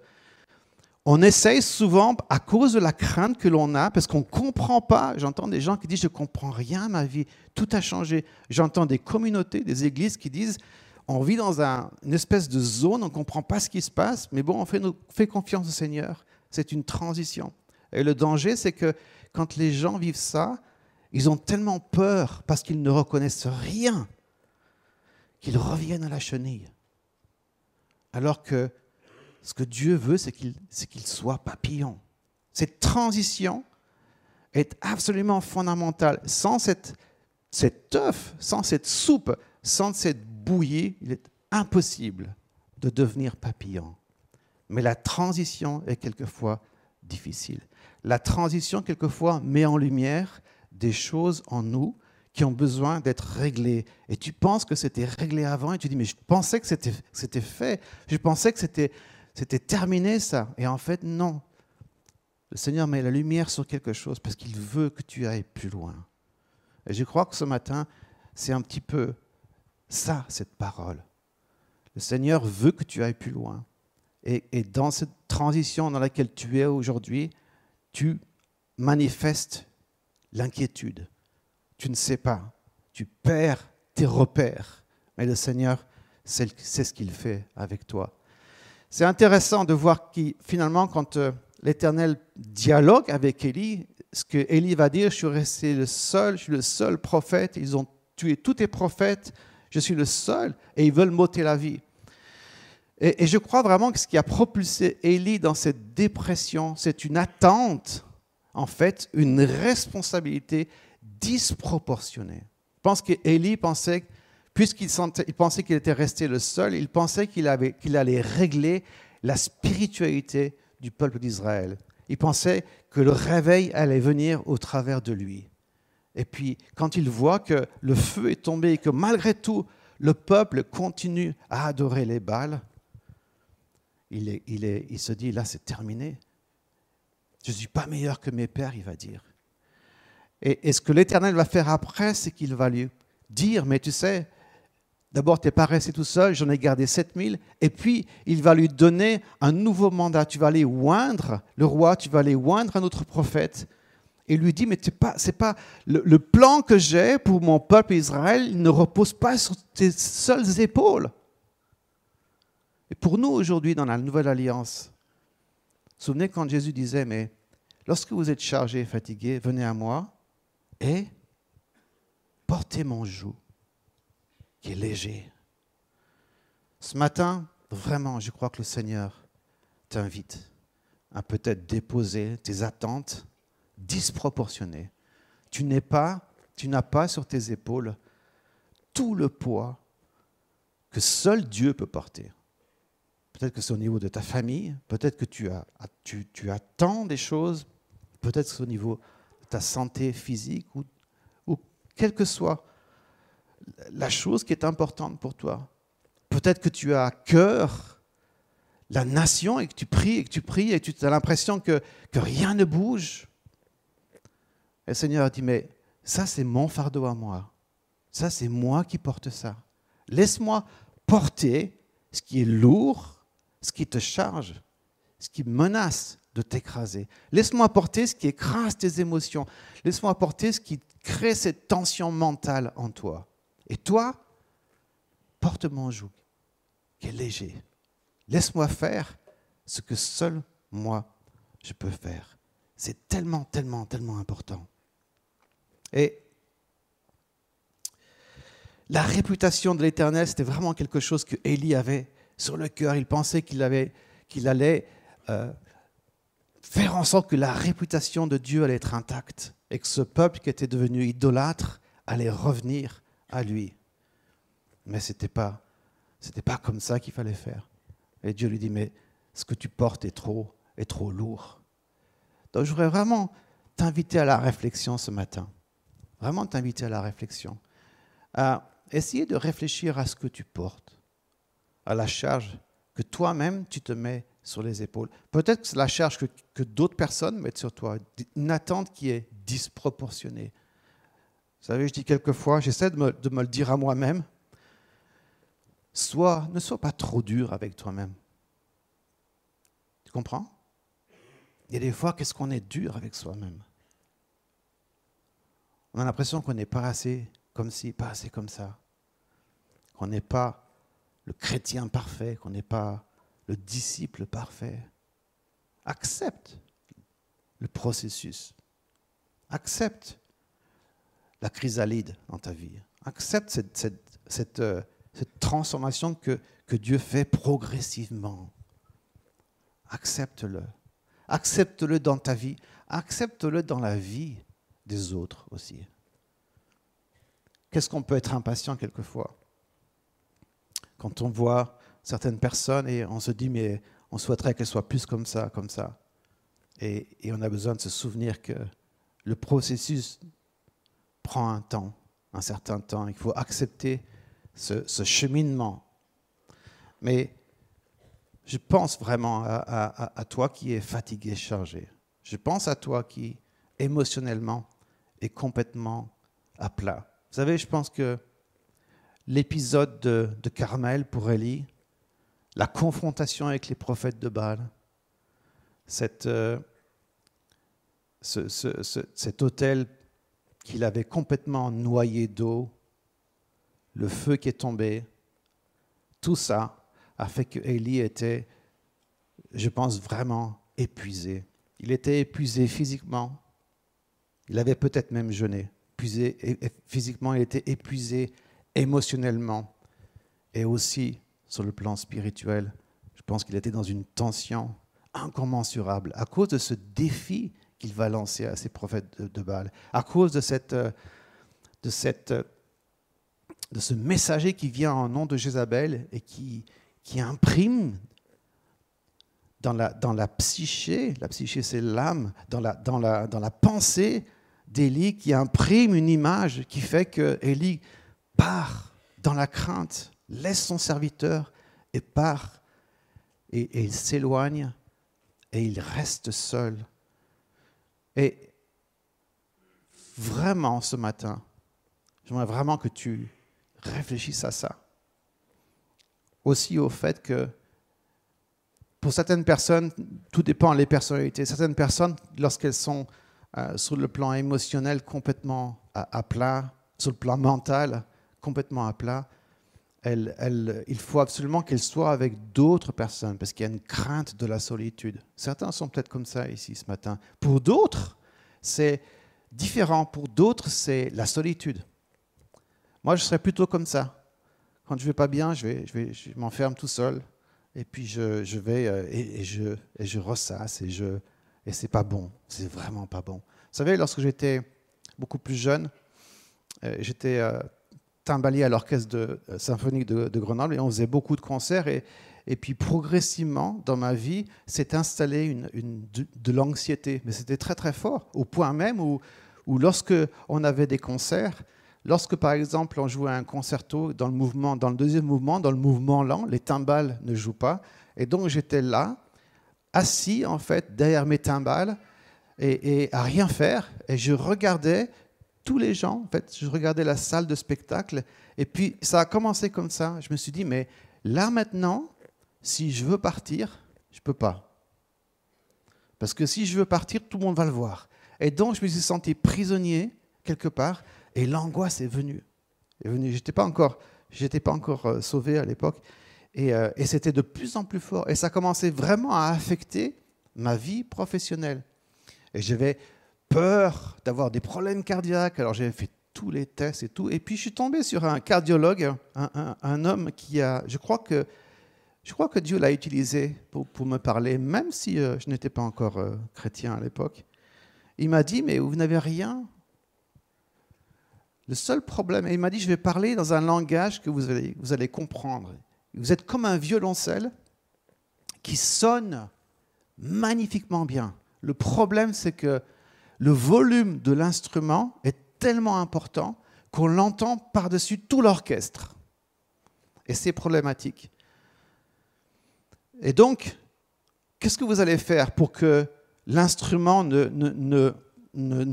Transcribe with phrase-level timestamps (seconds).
[1.04, 4.80] on essaye souvent, à cause de la crainte que l'on a, parce qu'on ne comprend
[4.80, 7.26] pas, j'entends des gens qui disent, je ne comprends rien, ma vie,
[7.56, 8.24] tout a changé.
[8.50, 10.58] J'entends des communautés, des églises qui disent,
[11.08, 14.30] on vit dans une espèce de zone, on ne comprend pas ce qui se passe,
[14.32, 16.24] mais bon, on fait, fait confiance au Seigneur.
[16.50, 17.52] C'est une transition.
[17.92, 18.94] Et le danger, c'est que
[19.32, 20.58] quand les gens vivent ça,
[21.12, 24.08] ils ont tellement peur parce qu'ils ne reconnaissent rien
[25.40, 26.68] qu'ils reviennent à la chenille.
[28.12, 28.70] Alors que
[29.42, 31.98] ce que Dieu veut, c'est qu'il soit papillon.
[32.52, 33.64] Cette transition
[34.54, 36.20] est absolument fondamentale.
[36.26, 36.94] Sans cette,
[37.50, 42.34] cet œuf, sans cette soupe, sans cette bouillie, il est impossible
[42.78, 43.94] de devenir papillon.
[44.68, 46.62] Mais la transition est quelquefois
[47.02, 47.60] difficile.
[48.04, 50.40] La transition, quelquefois, met en lumière
[50.72, 51.96] des choses en nous
[52.32, 53.84] qui ont besoin d'être réglées.
[54.08, 57.40] Et tu penses que c'était réglé avant et tu dis, mais je pensais que c'était
[57.40, 57.80] fait.
[58.08, 58.90] Je pensais que c'était
[59.34, 60.52] c'était terminé ça.
[60.58, 61.40] Et en fait, non.
[62.50, 65.70] Le Seigneur met la lumière sur quelque chose parce qu'il veut que tu ailles plus
[65.70, 66.06] loin.
[66.86, 67.86] Et je crois que ce matin,
[68.34, 69.14] c'est un petit peu
[69.92, 71.02] ça, cette parole.
[71.94, 73.64] Le Seigneur veut que tu ailles plus loin.
[74.24, 77.30] Et, dans cette transition dans laquelle tu es aujourd'hui,
[77.92, 78.20] tu
[78.78, 79.66] manifestes
[80.32, 81.08] l'inquiétude.
[81.76, 82.52] Tu ne sais pas.
[82.92, 84.84] Tu perds tes repères.
[85.18, 85.84] Mais le Seigneur,
[86.24, 88.16] c'est ce qu'il fait avec toi.
[88.90, 91.32] C'est intéressant de voir qui, finalement, quand euh,
[91.62, 96.44] l'Éternel dialogue avec Élie, ce que Élie va dire, je suis resté le seul, je
[96.44, 99.32] suis le seul prophète, ils ont tué tous tes prophètes,
[99.72, 100.54] Je suis le seul.
[100.76, 101.80] Et ils veulent m'ôter la vie.
[103.00, 107.16] Et, je crois vraiment que ce qui a propulsé Élie dans cette dépression, c'est une
[107.16, 108.04] attente,
[108.54, 110.68] en fait, une responsabilité
[111.02, 112.44] disproportionnée.
[112.76, 114.04] Je pense qu'Élie pensait,
[114.54, 114.88] puisqu'il
[115.36, 118.84] pensait qu'il était resté le seul, il pensait qu'il allait régler
[119.24, 121.78] la spiritualité du peuple d'Israël.
[122.08, 125.48] Il pensait que le réveil allait venir au travers de lui.
[126.14, 129.66] Et puis, quand il voit que le feu est tombé et que malgré tout,
[129.98, 132.60] le peuple continue à adorer les Baals,
[134.10, 136.18] il, se dit, là c'est terminé.
[137.44, 139.22] Je ne suis pas meilleur que mes pères, il va dire.
[140.42, 142.88] Et, ce que l'Éternel va faire après, c'est qu'il va lui
[143.30, 144.28] dire, mais tu sais,
[145.12, 148.54] d'abord tu n'es pas resté tout seul, j'en ai gardé 7000, et puis il va
[148.54, 150.26] lui donner un nouveau mandat.
[150.26, 153.68] Tu vas aller oindre le roi, tu vas aller oindre un autre prophète.
[154.32, 158.46] Et lui dit, mais pas, pas le, le plan que j'ai pour mon peuple Israël,
[158.48, 161.10] il ne repose pas sur tes seules épaules.
[162.90, 164.90] Et pour nous aujourd'hui, dans la nouvelle alliance,
[165.98, 167.30] souvenez quand Jésus disait, mais
[167.86, 170.10] lorsque vous êtes chargé et fatigué, venez à moi
[170.80, 171.08] et
[172.46, 173.36] portez mon joug
[174.62, 175.30] qui est léger.
[176.80, 179.26] Ce matin, vraiment, je crois que le Seigneur
[179.90, 180.50] t'invite
[181.14, 183.26] à peut-être déposer tes attentes
[183.86, 184.90] disproportionnées.
[185.50, 187.96] Tu n'es pas, tu n'as pas sur tes épaules
[188.94, 189.78] tout le poids
[190.90, 192.32] que seul Dieu peut porter.
[193.32, 195.66] Peut-être que c'est au niveau de ta famille, peut-être que tu, as,
[196.04, 197.66] tu, tu attends des choses,
[198.20, 199.00] peut-être que c'est au niveau
[199.40, 200.84] de ta santé physique ou,
[201.46, 201.58] ou
[201.96, 202.64] quelle que soit
[203.92, 205.70] la chose qui est importante pour toi.
[206.28, 208.02] Peut-être que tu as à cœur
[208.90, 211.60] la nation et que tu pries et que tu pries et que tu as l'impression
[211.60, 213.28] que, que rien ne bouge.
[214.86, 215.68] Et le Seigneur dit, mais
[216.02, 217.52] ça c'est mon fardeau à moi.
[218.10, 219.56] Ça c'est moi qui porte ça.
[220.08, 220.64] Laisse-moi
[221.06, 223.22] porter ce qui est lourd
[223.62, 224.60] ce qui te charge,
[225.18, 227.08] ce qui menace de t'écraser.
[227.30, 229.46] Laisse-moi apporter ce qui écrase tes émotions.
[229.84, 233.28] Laisse-moi apporter ce qui crée cette tension mentale en toi.
[233.68, 234.14] Et toi,
[235.40, 236.10] porte mon joug,
[236.98, 237.62] qui est léger.
[238.28, 239.16] Laisse-moi faire
[239.64, 241.06] ce que seul moi
[241.62, 242.38] je peux faire.
[242.76, 244.66] C'est tellement, tellement, tellement important.
[245.92, 246.18] Et
[248.88, 252.94] la réputation de l'Éternel, c'était vraiment quelque chose que Élie avait sur le cœur.
[252.94, 254.86] Il pensait qu'il allait
[255.30, 255.52] euh,
[256.62, 260.40] faire en sorte que la réputation de Dieu allait être intacte et que ce peuple
[260.40, 263.74] qui était devenu idolâtre allait revenir à lui.
[264.86, 265.62] Mais ce n'était pas,
[266.62, 267.68] comme ça qu'il fallait faire.
[268.22, 268.92] Et Dieu lui dit, mais
[269.32, 271.62] ce que tu portes est trop, est trop lourd.
[272.52, 273.32] Donc je voudrais vraiment
[273.76, 275.48] t'inviter à la réflexion ce matin.
[276.22, 277.58] Vraiment t'inviter à la réflexion.
[278.32, 280.96] À essayer de réfléchir à ce que tu portes
[281.84, 282.58] à la charge
[282.94, 285.08] que toi-même tu te mets sur les épaules.
[285.32, 286.18] Peut-être que c'est la charge
[286.54, 287.98] que, d'autres personnes mettent sur toi,
[288.36, 290.52] une attente qui est disproportionnée.
[291.60, 294.22] Vous savez, je dis quelquefois, j'essaie de me, de me le dire à moi-même,
[295.92, 298.14] sois, ne sois pas trop dur avec toi-même.
[300.04, 300.44] Tu comprends?
[301.68, 303.60] Il y a des fois, qu'est-ce qu'on est dur avec soi-même?
[305.94, 308.78] On a l'impression qu'on n'est pas assez comme ci, pas assez comme ça.
[309.94, 310.66] Qu'on n'est pas
[311.24, 313.04] le chrétien parfait, qu'on n'est pas
[313.46, 314.80] le disciple parfait.
[315.84, 316.58] Accepte
[317.58, 318.54] le processus.
[319.50, 320.18] Accepte
[321.42, 322.80] la chrysalide dans ta vie.
[323.04, 324.82] Accepte cette, euh,
[325.40, 328.50] transformation que, que Dieu fait progressivement.
[329.90, 330.62] Accepte-le.
[331.28, 332.56] Accepte-le dans ta vie.
[332.88, 334.38] Accepte-le dans la vie
[334.86, 335.86] des autres aussi.
[337.70, 339.38] Qu'est-ce qu'on peut être impatient quelquefois?
[340.98, 345.06] Quand on voit certaines personnes et on se dit, mais on souhaiterait qu'elles soient plus
[345.06, 345.98] comme ça, comme ça.
[346.80, 348.54] Et, on a besoin de se souvenir que
[349.24, 350.20] le processus
[351.22, 351.94] prend un temps,
[352.32, 353.06] un certain temps.
[353.08, 354.02] Il faut accepter
[354.54, 355.86] ce, cheminement.
[357.00, 357.34] Mais
[358.44, 361.88] je pense vraiment à, à, toi qui es fatigué, chargé.
[362.22, 363.38] Je pense à toi qui,
[363.82, 364.68] émotionnellement,
[365.20, 366.16] est complètement
[366.58, 367.06] à plat.
[367.30, 368.18] Vous savez, je pense que
[369.26, 371.64] l'épisode de, Carmel pour Élie,
[372.56, 374.60] la confrontation avec les prophètes de Baal,
[375.86, 376.58] cette, euh,
[378.20, 379.86] cet hôtel
[380.64, 382.70] qu'il avait complètement noyé d'eau,
[383.94, 385.04] le feu qui est tombé,
[386.20, 386.86] tout ça
[387.18, 388.46] a fait que Élie était,
[389.52, 391.44] je pense, vraiment épuisé.
[391.78, 393.42] Il était épuisé physiquement,
[394.48, 395.70] il avait peut-être même jeûné.
[396.86, 398.32] Physiquement, il était épuisé
[398.74, 399.76] émotionnellement
[400.54, 402.72] et aussi sur le plan spirituel.
[403.14, 404.74] Je pense qu'il était dans une tension
[405.14, 409.72] incommensurable à cause de ce défi qu'il va lancer à ses prophètes de, de Baal,
[409.92, 416.08] à cause de, cette, de, cette, de ce messager qui vient en nom de Jézabel
[416.12, 416.64] et qui,
[417.02, 417.98] qui imprime
[419.62, 424.24] dans la, la psyché, la psyché c'est l'âme, dans la pensée
[424.72, 427.80] d'Élie qui imprime une image qui fait que Élie
[428.36, 431.52] part dans la crainte, laisse son serviteur
[431.92, 432.62] et part
[433.50, 434.72] et, et il s'éloigne
[435.52, 436.84] et il reste seul.
[438.16, 438.50] Et
[440.16, 441.42] vraiment ce matin,
[442.24, 443.28] j'aimerais vraiment que tu
[443.82, 444.78] réfléchisses à ça.
[446.44, 447.48] Aussi au fait que
[449.02, 449.90] pour certaines personnes,
[450.30, 451.44] tout dépend des personnalités.
[451.44, 453.08] Certaines personnes, lorsqu'elles sont
[453.58, 458.04] euh, sur le plan émotionnel complètement à, plat, sur le plan mental
[458.40, 459.28] complètement à plat,
[460.04, 464.46] il faut absolument qu'elles soient avec d'autres personnes parce qu'il y a une crainte de
[464.46, 465.20] la solitude.
[465.34, 467.18] Certains sont peut-être comme ça ici ce matin.
[467.40, 468.16] Pour d'autres,
[468.60, 469.02] c'est
[469.50, 470.06] différent.
[470.06, 471.82] Pour d'autres, c'est la solitude.
[473.02, 474.24] Moi, je serais plutôt comme ça.
[474.86, 477.20] Quand je vais pas bien, je, vais, je, vais, je m'enferme tout seul
[477.74, 481.18] et puis je, je vais euh, et, je, et je ressasse et je
[481.64, 483.34] et c'est pas bon, c'est vraiment pas bon.
[483.34, 483.42] Vous
[483.78, 484.62] savez, lorsque j'étais
[485.18, 485.90] beaucoup plus jeune,
[486.82, 487.60] euh, j'étais euh,
[488.24, 492.02] timbalier à l'orchestre symphonique de, Grenoble et on faisait beaucoup de concerts et,
[492.48, 497.56] et puis progressivement dans ma vie s'est installée une, une, de, de l'anxiété, mais c'était
[497.56, 499.20] très très fort, au point même où,
[499.66, 500.14] où lorsque
[500.48, 501.62] on avait des concerts,
[502.04, 506.46] Lorsque, par exemple, on jouait un concerto dans le deuxième mouvement, dans le mouvement lent,
[506.46, 507.80] les timbales ne jouent pas.
[508.16, 509.16] Et donc, j'étais là,
[509.92, 511.96] assis, en fait, derrière mes timbales,
[512.58, 513.90] et, à rien faire.
[514.08, 515.10] Et je regardais
[515.64, 518.22] tous les gens, en fait, je regardais la salle de spectacle.
[518.58, 520.18] Et puis, ça a commencé comme ça.
[520.20, 520.88] Je me suis dit, mais
[521.24, 522.08] là, maintenant,
[522.60, 523.78] si je veux partir,
[524.10, 524.68] je ne peux pas.
[526.18, 528.08] Parce que si je veux partir, tout le monde va le voir.
[528.40, 532.42] Et donc, je me suis senti prisonnier, quelque part, et l'angoisse est venue.
[533.04, 533.30] Est venue.
[533.30, 533.98] Je n'étais pas encore,
[534.30, 536.00] j'étais pas encore euh, sauvé à l'époque.
[536.54, 538.28] Et, euh, et c'était de plus en plus fort.
[538.28, 540.16] Et ça commençait vraiment à affecter
[540.54, 541.82] ma vie professionnelle.
[542.54, 542.98] Et j'avais
[543.48, 545.58] peur d'avoir des problèmes cardiaques.
[545.58, 547.30] Alors j'avais fait tous les tests et tout.
[547.30, 551.46] Et puis je suis tombé sur un cardiologue, un, homme qui a, je crois que,
[552.22, 555.70] je crois que Dieu l'a utilisé pour, pour, me parler, même si euh, je n'étais
[555.70, 556.22] pas encore
[556.54, 557.44] chrétien à l'époque.
[558.18, 559.66] Il m'a dit, mais vous n'avez rien
[561.68, 564.50] le seul problème, et il m'a dit, je vais parler dans un langage que vous
[564.50, 565.74] allez, comprendre.
[566.14, 567.50] Vous êtes comme un violoncelle
[568.62, 569.48] qui sonne
[570.18, 571.34] magnifiquement bien.
[571.60, 572.82] Le problème, c'est que
[573.38, 576.58] le volume de l'instrument est tellement important
[576.90, 579.14] qu'on l'entend par-dessus tout l'orchestre.
[580.26, 581.30] Et c'est problématique.
[583.20, 583.78] Et donc,
[584.58, 586.06] qu'est-ce que vous allez faire pour que
[586.46, 588.12] l'instrument ne,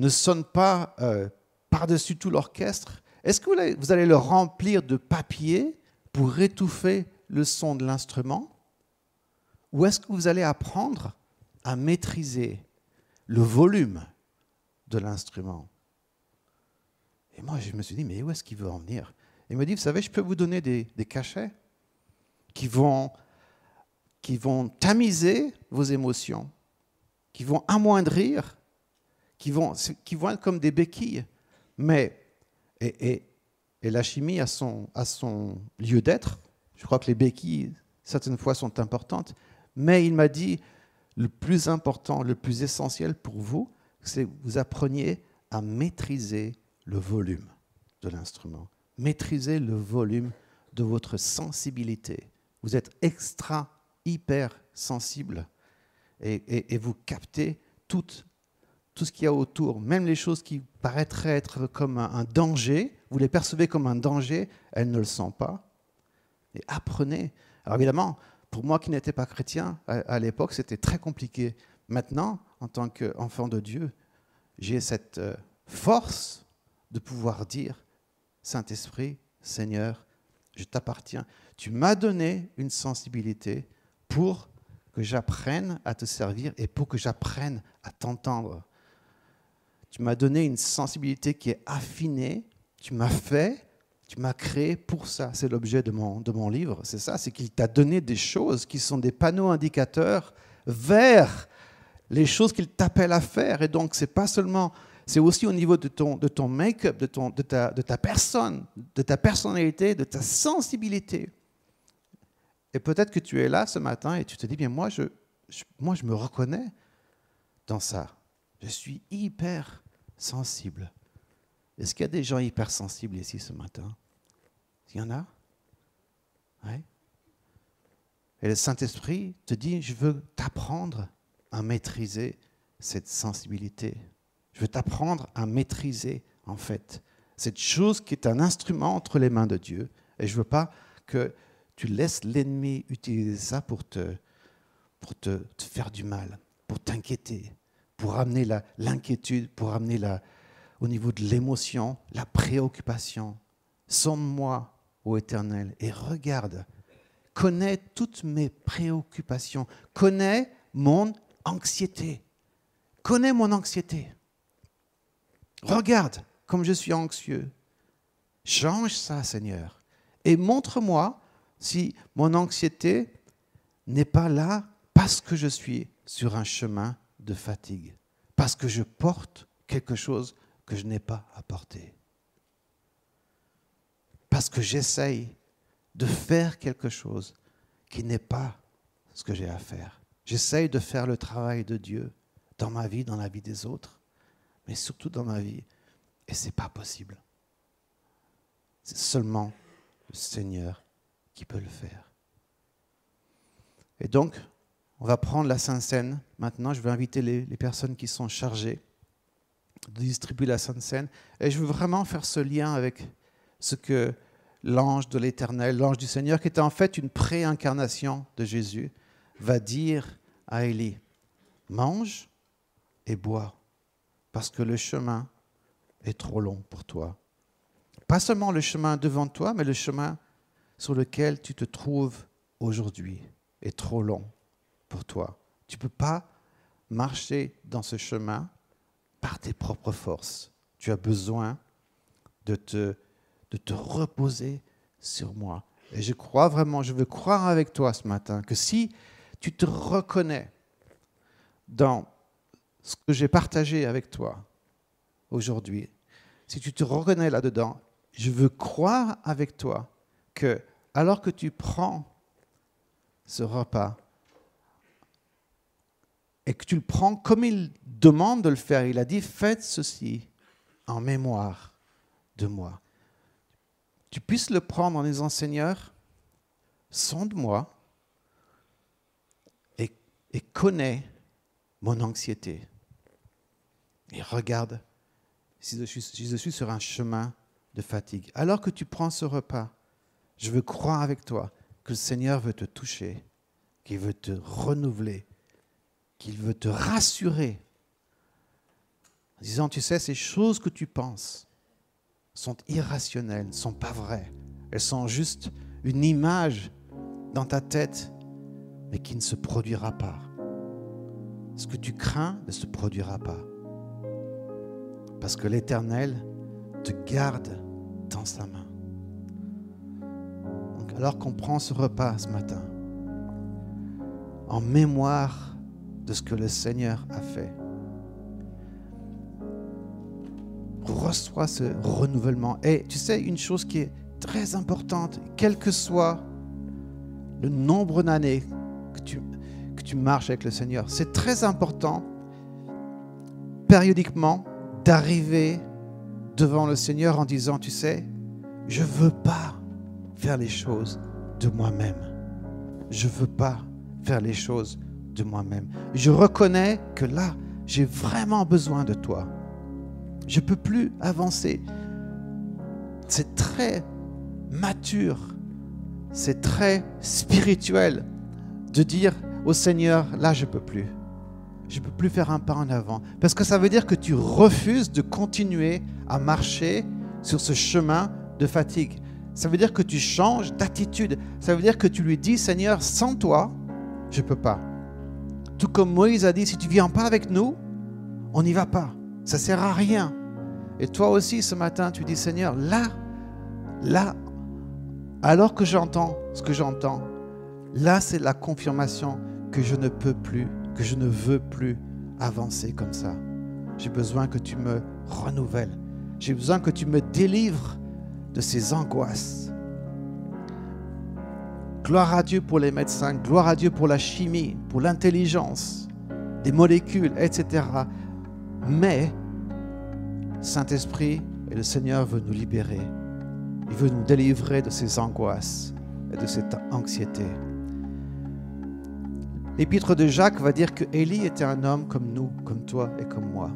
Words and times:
sonne 0.10 0.43
pas 0.43 0.95
euh, 0.99 1.27
par-dessus 1.69 2.17
tout 2.17 2.29
l'orchestre 2.29 3.01
Est-ce 3.23 3.41
que 3.41 3.75
vous 3.77 3.91
allez 3.91 4.05
le 4.05 4.15
remplir 4.15 4.84
de 4.84 4.97
papier 4.97 5.77
pour 6.12 6.39
étouffer 6.39 7.05
le 7.27 7.43
son 7.43 7.75
de 7.75 7.86
l'instrument? 7.86 8.49
Ou 9.71 9.86
est-ce 9.86 9.99
que 9.99 10.12
vous 10.12 10.27
allez 10.27 10.43
apprendre 10.43 11.15
à 11.63 11.75
maîtriser 11.75 12.60
le 13.27 13.41
volume 13.41 14.03
de 14.88 14.97
l'instrument? 14.97 15.69
Et 17.38 17.41
moi, 17.41 17.60
je 17.60 17.75
me 17.75 17.82
suis 17.82 17.95
dit, 17.95 18.03
mais 18.03 18.21
où 18.21 18.32
est-ce 18.32 18.43
qu'il 18.43 18.58
veut 18.58 18.69
en 18.69 18.79
venir? 18.79 19.13
Il 19.49 19.58
me 19.58 19.65
dit, 19.65 19.73
vous 19.73 19.82
savez, 19.82 20.01
je 20.01 20.12
peux 20.12 20.21
vous 20.21 20.36
donner 20.36 20.62
des, 20.62 20.86
cachets 21.05 21.51
qui 22.53 22.67
vont, 22.67 23.12
qui 24.21 24.38
vont 24.38 24.69
tamiser 24.69 25.53
vos 25.71 25.84
émotions, 25.84 26.49
qui 27.32 27.43
vont 27.43 27.63
amoindrir, 27.67 28.58
qui 29.38 29.51
vont, 29.51 29.73
qui 30.03 30.15
vont 30.15 30.32
être 30.32 30.41
comme 30.41 30.60
des 30.60 30.71
béquilles 30.71 31.25
mais, 31.79 32.19
et, 32.81 33.23
la 33.81 34.03
chimie 34.03 34.41
a 34.41 34.47
son, 34.47 34.89
son 35.05 35.57
lieu 35.79 36.01
d'être. 36.01 36.39
Je 36.75 36.85
crois 36.85 36.99
que 36.99 37.07
les 37.07 37.15
béquilles, 37.15 37.73
certaines 38.03 38.37
fois, 38.37 38.53
sont 38.53 38.79
importantes. 38.79 39.33
Mais 39.77 40.05
il 40.05 40.13
m'a 40.13 40.27
dit, 40.27 40.59
le 41.15 41.29
plus 41.29 41.69
important, 41.69 42.21
le 42.21 42.35
plus 42.35 42.63
essentiel 42.63 43.15
pour 43.15 43.39
vous, 43.39 43.71
c'est 44.01 44.25
que 44.25 44.29
vous 44.43 44.57
appreniez 44.57 45.23
à 45.51 45.61
maîtriser 45.61 46.53
le 46.85 46.97
volume 46.97 47.47
de 48.01 48.09
l'instrument, 48.09 48.67
maîtriser 48.97 49.59
le 49.59 49.75
volume 49.75 50.31
de 50.73 50.83
votre 50.83 51.15
sensibilité. 51.15 52.29
Vous 52.61 52.75
êtes 52.75 52.91
extra, 53.01 53.71
hyper 54.03 54.59
sensible 54.73 55.47
et, 56.21 56.73
et 56.73 56.77
vous 56.77 56.93
captez 56.93 57.61
toute 57.87 58.25
tout 58.99 59.05
ce 59.05 59.13
qu'il 59.13 59.23
y 59.23 59.27
a 59.27 59.33
autour, 59.33 59.79
même 59.79 60.05
les 60.05 60.15
choses 60.15 60.43
qui 60.43 60.59
paraîtraient 60.59 61.38
être 61.38 61.67
comme 61.67 61.97
un, 61.97 62.25
danger, 62.25 62.93
vous 63.09 63.17
les 63.17 63.29
percevez 63.29 63.69
comme 63.69 63.88
un 63.88 63.95
danger, 63.95 64.49
elles 64.73 64.91
ne 64.91 64.97
le 64.97 65.05
sont 65.05 65.31
pas. 65.31 65.71
Et 66.53 66.62
apprenez. 66.67 67.31
Alors 67.63 67.77
évidemment, 67.77 68.19
pour 68.51 68.65
moi 68.65 68.77
qui 68.77 68.89
n'étais 68.89 69.13
pas 69.13 69.25
chrétien 69.25 69.79
à, 69.88 70.19
l'époque, 70.19 70.51
c'était 70.51 70.75
très 70.75 70.99
compliqué. 70.99 71.55
Maintenant, 71.88 72.39
en 72.59 72.67
tant 72.67 72.89
qu'enfant 72.89 73.47
de 73.47 73.62
Dieu, 73.62 73.93
j'ai 74.57 74.81
cette 74.81 75.17
euh, 75.17 75.33
force 75.65 76.45
de 76.91 76.99
pouvoir 76.99 77.45
dire, 77.45 77.81
Saint-Esprit, 78.43 79.17
Seigneur, 79.39 80.05
je 80.57 80.65
t'appartiens. 80.65 81.25
Tu 81.55 81.71
m'as 81.71 81.95
donné 81.95 82.51
une 82.57 82.69
sensibilité 82.69 83.69
pour 84.09 84.49
que 84.91 85.03
j'apprenne 85.03 85.79
à 85.85 85.95
te 85.95 86.03
servir 86.03 86.51
et 86.57 86.67
pour 86.67 86.89
que 86.89 86.97
j'apprenne 86.97 87.63
à 87.83 87.91
t'entendre. 87.91 88.65
Tu 89.91 90.02
m'as 90.02 90.15
donné 90.15 90.45
une 90.45 90.58
sensibilité 90.58 91.34
qui 91.34 91.49
est 91.52 91.62
affinée. 91.65 92.45
Tu 92.82 92.93
m'as 92.93 93.10
fait, 93.10 93.67
tu 94.08 94.19
m'as 94.19 94.34
créé 94.34 94.75
pour 94.75 95.08
ça. 95.08 95.32
C'est 95.34 95.49
l'objet 95.49 95.84
de 95.84 95.91
mon, 95.91 96.21
de 96.21 96.32
mon 96.32 96.49
livre. 96.49 96.80
C'est 96.84 96.99
ça, 96.99 97.17
c'est 97.17 97.32
qu'il 97.32 97.52
t'a 97.52 97.67
donné 97.67 98.02
des 98.02 98.15
choses 98.15 98.65
qui 98.65 98.80
sont 98.80 98.97
des 98.97 99.12
panneaux 99.12 99.49
indicateurs 99.49 100.34
vers 100.65 101.47
les 102.10 102.25
choses 102.25 102.54
qu'il 102.54 102.67
t'appelle 102.67 103.12
à 103.12 103.21
faire. 103.21 103.62
Et 103.62 103.67
donc, 103.67 103.95
c'est 103.95 104.13
pas 104.13 104.28
seulement 104.28 104.71
C'est 105.06 105.19
aussi 105.19 105.47
au 105.47 105.54
niveau 105.54 105.75
de 105.75 105.88
ton, 105.88 106.17
de 106.17 106.28
ton 106.28 106.47
make-up, 106.47 106.97
de, 106.97 107.08
ton, 107.08 107.32
de, 107.32 107.41
ta, 107.41 107.71
de 107.71 107.82
ta 107.82 107.97
personne, 107.97 108.65
de 108.95 109.02
ta 109.02 109.17
personnalité, 109.17 109.95
de 109.95 110.04
ta 110.04 110.21
sensibilité. 110.21 111.32
Et 112.73 112.80
peut-être 112.80 113.10
que 113.12 113.19
tu 113.19 113.41
es 113.41 113.49
là 113.49 113.65
ce 113.65 113.80
matin 113.80 114.15
et 114.15 114.23
tu 114.23 114.38
te 114.38 114.45
dis, 114.45 114.56
bien 114.56 114.69
moi 114.69 114.89
je, 114.89 115.04
moi, 115.80 115.95
je 115.95 116.06
me 116.06 116.13
reconnais 116.13 116.67
dans 117.67 117.80
ça. 117.80 118.08
Je 118.62 118.67
suis 118.67 119.02
hyper 119.12 119.84
sensible. 120.17 120.91
Est-ce 121.78 121.95
qu'il 121.95 122.04
y 122.04 122.06
a 122.06 122.10
des 122.10 122.24
gens 122.24 122.39
hypersensibles 122.39 123.15
ici 123.15 123.39
ce 123.39 123.54
matin? 123.54 123.95
Il 124.93 124.98
y 124.98 125.02
en 125.02 125.12
a? 125.12 125.26
Oui. 126.65 126.82
Et 128.41 128.48
le 128.48 128.56
Saint-Esprit 128.56 129.36
te 129.45 129.54
dit, 129.54 129.82
je 129.82 129.93
veux 129.93 130.22
t'apprendre 130.36 131.08
à 131.52 131.62
maîtriser 131.62 132.38
cette 132.80 133.08
sensibilité. 133.08 133.95
Je 134.54 134.62
veux 134.62 134.67
t'apprendre 134.67 135.30
à 135.36 135.45
maîtriser, 135.45 136.24
en 136.45 136.56
fait, 136.56 137.04
cette 137.38 137.60
chose 137.60 138.02
qui 138.02 138.13
est 138.13 138.28
un 138.28 138.39
instrument 138.39 138.95
entre 138.95 139.19
les 139.19 139.30
mains 139.30 139.48
de 139.48 139.58
Dieu. 139.58 139.89
Et 140.19 140.28
je 140.28 140.34
ne 140.34 140.38
veux 140.38 140.43
pas 140.45 140.72
que 141.06 141.34
tu 141.76 141.88
laisses 141.88 142.24
l'ennemi 142.24 142.86
utiliser 142.89 143.38
ça 143.38 143.62
pour 143.62 143.88
te, 143.88 144.15
pour 145.00 145.15
te, 145.15 145.39
faire 145.58 145.91
du 145.91 146.04
mal, 146.04 146.39
pour 146.67 146.80
t'inquiéter, 146.80 147.54
pour 147.99 148.17
amener 148.17 148.47
l'inquiétude, 148.77 149.49
pour 149.49 149.73
amener 149.73 149.97
la, 149.97 150.21
au 150.79 150.88
niveau 150.88 151.12
de 151.12 151.21
l'émotion, 151.21 151.97
la 152.13 152.25
préoccupation. 152.25 153.38
Sonne-moi, 153.88 154.73
ô 155.03 155.17
Éternel, 155.17 155.75
et 155.79 155.91
regarde, 155.91 156.65
connais 157.33 157.77
toutes 157.77 158.23
mes 158.23 158.49
préoccupations, 158.49 159.67
connais 159.93 160.51
mon 160.73 161.13
anxiété, 161.43 162.23
connais 163.03 163.33
mon 163.33 163.51
anxiété. 163.51 164.13
Regarde 165.62 166.23
comme 166.45 166.63
je 166.63 166.73
suis 166.73 166.93
anxieux. 166.93 167.51
Change 168.45 168.95
ça, 168.95 169.23
Seigneur, 169.23 169.83
et 170.23 170.38
montre-moi 170.38 171.19
si 171.59 171.93
mon 172.15 172.33
anxiété 172.33 173.12
n'est 173.88 174.05
pas 174.05 174.29
là 174.29 174.69
parce 174.93 175.19
que 175.19 175.35
je 175.35 175.47
suis 175.47 175.89
sur 176.05 176.38
un 176.38 176.45
chemin 176.45 176.95
de 177.29 177.35
fatigue, 177.35 177.95
parce 178.35 178.55
que 178.55 178.67
je 178.67 178.81
porte 178.81 179.47
quelque 179.67 179.95
chose 179.95 180.35
que 180.65 180.75
je 180.75 180.85
n'ai 180.85 180.99
pas 180.99 181.27
à 181.35 181.43
porter, 181.43 181.93
parce 184.29 184.49
que 184.49 184.61
j'essaye 184.61 185.35
de 185.93 186.07
faire 186.07 186.57
quelque 186.57 186.89
chose 186.89 187.35
qui 187.89 188.03
n'est 188.03 188.17
pas 188.17 188.59
ce 189.13 189.23
que 189.23 189.35
j'ai 189.35 189.49
à 189.49 189.59
faire. 189.59 190.01
J'essaye 190.25 190.69
de 190.69 190.79
faire 190.79 191.05
le 191.05 191.17
travail 191.17 191.63
de 191.63 191.77
Dieu 191.77 192.11
dans 192.57 192.71
ma 192.71 192.87
vie, 192.87 193.03
dans 193.03 193.15
la 193.15 193.29
vie 193.29 193.41
des 193.41 193.65
autres, 193.65 193.99
mais 194.67 194.75
surtout 194.75 195.09
dans 195.09 195.23
ma 195.23 195.39
vie, 195.39 195.63
et 196.27 196.33
ce 196.33 196.45
n'est 196.45 196.51
pas 196.51 196.69
possible. 196.69 197.17
C'est 198.83 198.97
seulement 198.97 199.51
le 200.09 200.15
Seigneur 200.15 200.83
qui 201.35 201.45
peut 201.45 201.59
le 201.59 201.69
faire. 201.69 202.11
Et 203.99 204.07
donc, 204.07 204.39
on 204.99 205.05
va 205.05 205.17
prendre 205.17 205.47
la 205.47 205.57
Sainte 205.57 205.81
Seine. 205.81 206.19
Maintenant, 206.38 206.73
je 206.73 206.81
vais 206.81 206.89
inviter 206.89 207.21
les, 207.21 207.45
personnes 207.57 207.95
qui 207.95 208.07
sont 208.07 208.27
chargées 208.27 208.79
de 209.88 210.01
distribuer 210.01 210.45
la 210.45 210.57
Sainte 210.57 210.81
Seine. 210.81 211.07
Et 211.39 211.49
je 211.49 211.59
veux 211.59 211.65
vraiment 211.65 212.03
faire 212.05 212.25
ce 212.25 212.39
lien 212.39 212.73
avec 212.73 213.07
ce 213.59 213.75
que 213.75 214.13
l'ange 214.63 215.07
de 215.07 215.17
l'Éternel, 215.17 215.77
l'ange 215.77 215.97
du 215.97 216.07
Seigneur, 216.07 216.39
qui 216.39 216.49
était 216.49 216.59
en 216.59 216.69
fait 216.69 216.97
une 216.97 217.09
préincarnation 217.09 218.25
de 218.35 218.43
Jésus, 218.43 218.91
va 219.39 219.59
dire 219.59 220.19
à 220.47 220.65
Élie, 220.65 220.97
mange 221.69 222.29
et 223.05 223.15
bois, 223.15 223.55
parce 224.33 224.49
que 224.49 224.63
le 224.63 224.75
chemin 224.75 225.29
est 226.03 226.17
trop 226.17 226.41
long 226.41 226.62
pour 226.69 226.83
toi. 226.83 227.17
Pas 228.07 228.19
seulement 228.19 228.51
le 228.51 228.59
chemin 228.59 228.97
devant 228.97 229.27
toi, 229.27 229.53
mais 229.53 229.63
le 229.63 229.73
chemin 229.73 230.17
sur 230.77 230.93
lequel 230.93 231.41
tu 231.41 231.53
te 231.53 231.63
trouves 231.63 232.25
aujourd'hui 232.59 233.21
est 233.62 233.77
trop 233.77 234.01
long 234.01 234.29
pour 234.89 235.06
toi. 235.06 235.39
Tu 235.67 235.78
ne 235.78 235.82
peux 235.82 235.89
pas 235.89 236.28
marcher 236.89 237.54
dans 237.63 237.84
ce 237.84 237.95
chemin 237.95 238.49
par 239.21 239.39
tes 239.39 239.54
propres 239.54 239.91
forces. 239.91 240.52
Tu 240.78 240.91
as 240.91 240.97
besoin 240.97 241.58
de 242.45 242.56
te, 242.56 242.95
de 243.52 243.58
te 243.58 243.73
reposer 243.73 244.62
sur 244.99 245.34
moi. 245.34 245.63
Et 245.91 246.02
je 246.02 246.13
crois 246.13 246.47
vraiment, 246.49 246.84
je 246.84 246.93
veux 246.93 247.06
croire 247.06 247.47
avec 247.47 247.73
toi 247.73 247.93
ce 247.93 248.08
matin 248.08 248.41
que 248.41 248.56
si 248.56 248.91
tu 249.39 249.52
te 249.52 249.65
reconnais 249.65 250.52
dans 251.67 252.08
ce 252.82 252.95
que 252.95 253.13
j'ai 253.13 253.28
partagé 253.28 253.86
avec 253.86 254.10
toi 254.10 254.45
aujourd'hui, 255.32 255.89
si 256.47 256.60
tu 256.60 256.73
te 256.73 256.84
reconnais 256.84 257.30
là-dedans, 257.30 257.80
je 258.12 258.32
veux 258.32 258.49
croire 258.49 259.17
avec 259.23 259.58
toi 259.58 259.91
que 260.34 260.62
alors 260.93 261.21
que 261.21 261.30
tu 261.30 261.52
prends 261.52 262.06
ce 263.25 263.43
repas, 263.43 263.97
et 266.49 266.55
que 266.55 266.65
tu 266.65 266.73
le 266.73 266.81
prends 266.81 267.15
comme 267.15 267.43
il 267.43 267.71
demande 267.85 268.41
de 268.41 268.49
le 268.49 268.55
faire. 268.55 268.83
Il 268.88 268.97
a 268.97 269.05
dit, 269.05 269.21
faites 269.21 269.62
ceci 269.62 270.27
en 270.88 270.99
mémoire 270.99 271.75
de 272.38 272.47
moi. 272.47 272.81
Tu 274.09 274.19
puisses 274.19 274.49
le 274.49 274.59
prendre 274.59 274.97
en 274.97 275.03
disant, 275.03 275.29
Seigneur, 275.29 275.93
sonde-moi 276.89 277.71
et, 279.77 279.91
et 280.31 280.41
connais 280.41 281.07
mon 281.81 282.01
anxiété. 282.01 282.67
Et 284.12 284.23
regarde 284.23 284.81
si 285.59 285.77
je, 285.77 285.83
suis, 285.83 286.01
si 286.01 286.27
je 286.27 286.35
suis 286.35 286.51
sur 286.51 286.71
un 286.71 286.79
chemin 286.79 287.31
de 287.75 287.83
fatigue. 287.83 288.31
Alors 288.33 288.59
que 288.59 288.71
tu 288.71 288.85
prends 288.85 289.12
ce 289.12 289.25
repas, 289.25 289.71
je 290.35 290.49
veux 290.49 290.63
croire 290.63 291.03
avec 291.03 291.23
toi 291.23 291.51
que 291.83 291.91
le 291.91 291.95
Seigneur 291.95 292.39
veut 292.39 292.55
te 292.55 292.65
toucher, 292.65 293.23
qu'il 293.83 293.99
veut 293.99 294.15
te 294.15 294.31
renouveler, 294.31 295.27
qu'il 296.19 296.36
veut 296.38 296.53
te 296.53 296.67
rassurer 296.67 297.60
en 299.39 299.43
disant, 299.43 299.69
tu 299.69 299.79
sais, 299.79 299.99
ces 299.99 300.15
choses 300.15 300.60
que 300.60 300.69
tu 300.69 300.86
penses 300.86 301.47
sont 302.34 302.58
irrationnelles, 302.67 303.47
ne 303.47 303.53
sont 303.53 303.73
pas 303.73 303.91
vraies. 303.91 304.34
Elles 304.71 304.82
sont 304.82 305.08
juste 305.08 305.49
une 305.84 306.03
image 306.03 306.71
dans 307.34 307.45
ta 307.45 307.62
tête, 307.62 308.12
mais 308.91 308.99
qui 308.99 309.15
ne 309.15 309.21
se 309.21 309.36
produira 309.36 309.93
pas. 309.93 310.19
Ce 311.55 311.67
que 311.67 311.77
tu 311.77 311.93
crains 311.93 312.39
ne 312.47 312.51
se 312.51 312.65
produira 312.65 313.17
pas. 313.17 313.39
Parce 315.21 315.36
que 315.36 315.47
l'Éternel 315.47 316.25
te 316.84 316.91
garde 317.05 317.62
dans 318.10 318.25
sa 318.25 318.45
main. 318.45 318.65
Alors 320.97 321.17
qu'on 321.17 321.32
prend 321.32 321.60
ce 321.60 321.73
repas 321.73 322.17
ce 322.17 322.27
matin, 322.27 322.62
en 324.49 324.60
mémoire 324.60 325.48
de 326.10 326.13
ce 326.15 326.24
que 326.24 326.34
le 326.34 326.48
Seigneur 326.48 327.06
a 327.12 327.22
fait. 327.22 327.54
Reçois 330.84 331.45
ce 331.45 331.65
renouvellement. 331.84 332.58
Et 332.63 332.84
tu 332.89 332.98
sais, 332.98 333.22
une 333.22 333.38
chose 333.38 333.63
qui 333.63 333.78
est 333.78 333.91
très 334.19 334.56
importante, 334.56 335.22
quel 335.38 335.56
que 335.56 335.69
soit 335.69 336.19
le 337.43 337.50
nombre 337.50 338.02
d'années 338.02 338.43
que 338.93 339.00
tu, 339.02 339.22
que 339.76 339.84
tu 339.84 339.95
marches 339.95 340.32
avec 340.32 340.43
le 340.43 340.50
Seigneur, 340.50 340.89
c'est 340.89 341.13
très 341.13 341.43
important, 341.43 342.04
périodiquement, 343.67 344.43
d'arriver 344.84 345.60
devant 346.38 346.65
le 346.65 346.76
Seigneur 346.76 347.19
en 347.19 347.26
disant, 347.26 347.60
tu 347.60 347.69
sais, 347.69 348.04
je 348.67 348.82
veux 348.82 349.12
pas 349.12 349.56
faire 350.15 350.38
les 350.38 350.50
choses 350.50 351.00
de 351.39 351.50
moi-même. 351.50 351.95
Je 352.89 353.06
ne 353.06 353.12
veux 353.12 353.28
pas 353.28 353.60
faire 354.02 354.22
les 354.22 354.34
choses 354.34 354.80
moi-même. 355.23 355.67
Je 355.93 356.12
reconnais 356.12 356.79
que 356.95 357.05
là, 357.05 357.36
j'ai 357.65 357.86
vraiment 357.86 358.45
besoin 358.45 358.84
de 358.84 358.93
toi. 358.93 359.27
Je 360.27 360.39
peux 360.39 360.55
plus 360.55 360.91
avancer. 361.01 361.62
C'est 363.08 363.36
très 363.36 363.84
mature, 364.51 365.17
c'est 366.12 366.41
très 366.41 366.84
spirituel 366.99 368.05
de 368.73 368.84
dire 368.84 369.13
au 369.45 369.53
Seigneur, 369.53 370.05
là, 370.17 370.34
je 370.34 370.45
peux 370.45 370.60
plus. 370.60 370.88
Je 371.69 371.79
peux 371.79 371.91
plus 371.91 372.10
faire 372.10 372.32
un 372.32 372.39
pas 372.39 372.55
en 372.55 372.69
avant. 372.69 373.01
Parce 373.19 373.34
que 373.34 373.43
ça 373.43 373.58
veut 373.58 373.69
dire 373.69 373.86
que 373.86 373.95
tu 373.95 374.13
refuses 374.13 374.91
de 374.91 375.01
continuer 375.01 375.82
à 376.08 376.19
marcher 376.19 376.84
sur 377.21 377.39
ce 377.39 377.53
chemin 377.53 378.12
de 378.39 378.47
fatigue. 378.47 378.99
Ça 379.34 379.47
veut 379.47 379.58
dire 379.58 379.71
que 379.71 379.82
tu 379.82 379.99
changes 379.99 380.53
d'attitude. 380.53 381.17
Ça 381.39 381.55
veut 381.55 381.62
dire 381.62 381.77
que 381.77 381.88
tu 381.88 382.03
lui 382.03 382.17
dis, 382.17 382.38
Seigneur, 382.38 382.82
sans 382.82 383.15
toi, 383.15 383.51
je 384.12 384.21
peux 384.21 384.36
pas. 384.36 384.60
Tout 385.60 385.67
comme 385.67 385.93
Moïse 385.93 386.26
a 386.26 386.32
dit, 386.34 386.45
si 386.45 386.58
tu 386.58 386.67
ne 386.67 386.72
viens 386.72 386.89
pas 386.89 387.04
avec 387.04 387.30
nous, 387.30 387.56
on 388.34 388.43
n'y 388.43 388.54
va 388.54 388.65
pas. 388.65 388.91
Ça 389.26 389.38
ne 389.38 389.41
sert 389.41 389.62
à 389.62 389.74
rien. 389.74 390.13
Et 390.80 390.88
toi 390.88 391.10
aussi, 391.10 391.41
ce 391.41 391.54
matin, 391.54 391.91
tu 391.91 392.06
dis, 392.06 392.15
Seigneur, 392.15 392.56
là, 392.56 392.84
là, 393.84 394.15
alors 395.22 395.54
que 395.54 395.65
j'entends 395.65 396.17
ce 396.34 396.41
que 396.41 396.54
j'entends, 396.54 397.02
là, 397.76 398.00
c'est 398.00 398.19
la 398.19 398.34
confirmation 398.34 399.19
que 399.52 399.62
je 399.62 399.76
ne 399.76 399.89
peux 399.89 400.13
plus, 400.13 400.48
que 400.76 400.84
je 400.84 400.95
ne 400.95 401.08
veux 401.08 401.39
plus 401.39 401.78
avancer 402.22 402.72
comme 402.72 402.93
ça. 402.93 403.13
J'ai 403.78 403.89
besoin 403.89 404.28
que 404.28 404.38
tu 404.38 404.56
me 404.56 404.82
renouvelle. 405.08 405.78
J'ai 406.19 406.34
besoin 406.34 406.60
que 406.60 406.72
tu 406.72 406.86
me 406.86 407.02
délivres 407.02 407.78
de 408.34 408.39
ces 408.39 408.74
angoisses. 408.74 409.52
Gloire 411.89 412.13
à 412.13 412.21
Dieu 412.21 412.39
pour 412.39 412.60
les 412.60 412.71
médecins, 412.71 413.15
gloire 413.15 413.47
à 413.47 413.56
Dieu 413.56 413.71
pour 413.71 413.88
la 413.88 413.97
chimie, 413.97 414.56
pour 414.69 414.80
l'intelligence, 414.80 415.88
des 416.43 416.52
molécules, 416.52 417.12
etc. 417.17 417.63
Mais, 418.67 419.12
Saint-Esprit 420.39 421.19
et 421.49 421.56
le 421.56 421.63
Seigneur 421.63 422.06
veut 422.06 422.21
nous 422.23 422.32
libérer. 422.32 422.80
Il 423.71 423.75
veut 423.75 423.89
nous 423.89 424.04
délivrer 424.04 424.62
de 424.62 424.69
ces 424.69 424.99
angoisses 424.99 425.73
et 426.13 426.17
de 426.17 426.28
cette 426.28 426.56
anxiété. 426.69 427.25
L'épître 429.58 429.95
de 429.95 430.06
Jacques 430.06 430.39
va 430.39 430.52
dire 430.52 430.75
que 430.75 430.84
Élie 430.93 431.25
était 431.25 431.43
un 431.43 431.63
homme 431.63 431.88
comme 431.88 432.13
nous, 432.13 432.30
comme 432.45 432.65
toi 432.65 432.91
et 432.99 433.06
comme 433.06 433.32
moi. 433.32 433.49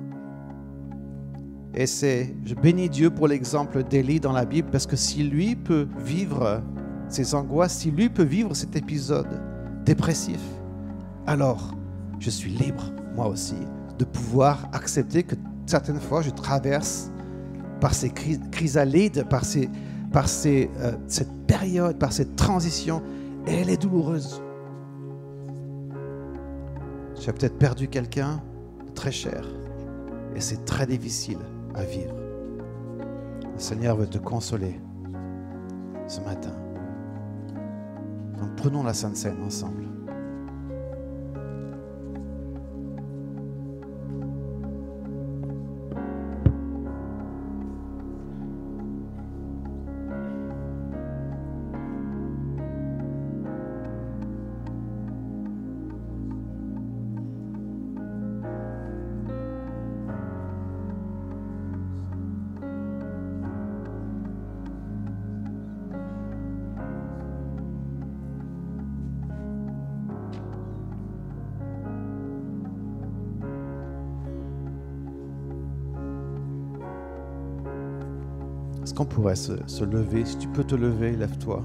Et 1.75 1.85
c'est, 1.85 2.35
je 2.43 2.55
bénis 2.55 2.89
Dieu 2.89 3.11
pour 3.11 3.27
l'exemple 3.27 3.83
d'Élie 3.83 4.19
dans 4.19 4.33
la 4.33 4.45
Bible, 4.45 4.69
parce 4.71 4.87
que 4.87 4.95
si 4.95 5.21
lui 5.21 5.55
peut 5.55 5.87
vivre 6.03 6.63
ces 7.13 7.35
angoisses, 7.35 7.73
si 7.73 7.91
lui 7.91 8.09
peut 8.09 8.23
vivre 8.23 8.55
cet 8.55 8.75
épisode 8.75 9.41
dépressif, 9.85 10.39
alors 11.27 11.75
je 12.19 12.29
suis 12.29 12.51
libre, 12.51 12.91
moi 13.15 13.27
aussi, 13.27 13.57
de 13.97 14.05
pouvoir 14.05 14.69
accepter 14.73 15.23
que 15.23 15.35
certaines 15.65 15.99
fois 15.99 16.21
je 16.21 16.29
traverse 16.29 17.11
par 17.79 17.93
ces 17.93 18.09
chrysalides, 18.09 19.27
par, 19.27 19.45
ces, 19.45 19.69
par 20.11 20.27
ces, 20.27 20.69
euh, 20.79 20.93
cette 21.07 21.31
période, 21.47 21.97
par 21.97 22.13
cette 22.13 22.35
transition, 22.35 23.01
et 23.45 23.55
elle 23.55 23.69
est 23.69 23.81
douloureuse. 23.81 24.41
As 27.25 27.31
peut-être 27.31 27.57
perdu 27.57 27.87
quelqu'un 27.87 28.41
très 28.95 29.11
cher, 29.11 29.45
et 30.35 30.41
c'est 30.41 30.65
très 30.65 30.85
difficile 30.85 31.39
à 31.73 31.83
vivre. 31.83 32.15
Le 33.53 33.59
Seigneur 33.59 33.95
veut 33.95 34.07
te 34.07 34.17
consoler 34.17 34.79
ce 36.07 36.19
matin. 36.21 36.62
Donc 38.39 38.55
prenons 38.55 38.83
la 38.83 38.93
Sainte 38.93 39.17
Seine 39.17 39.41
ensemble. 39.43 39.92
Est-ce 78.93 78.99
qu'on 78.99 79.05
pourrait 79.05 79.35
se, 79.35 79.83
lever? 79.83 80.23
Si 80.23 80.37
tu 80.37 80.47
peux 80.47 80.63
te 80.63 80.75
lever, 80.75 81.13
lève-toi. 81.13 81.63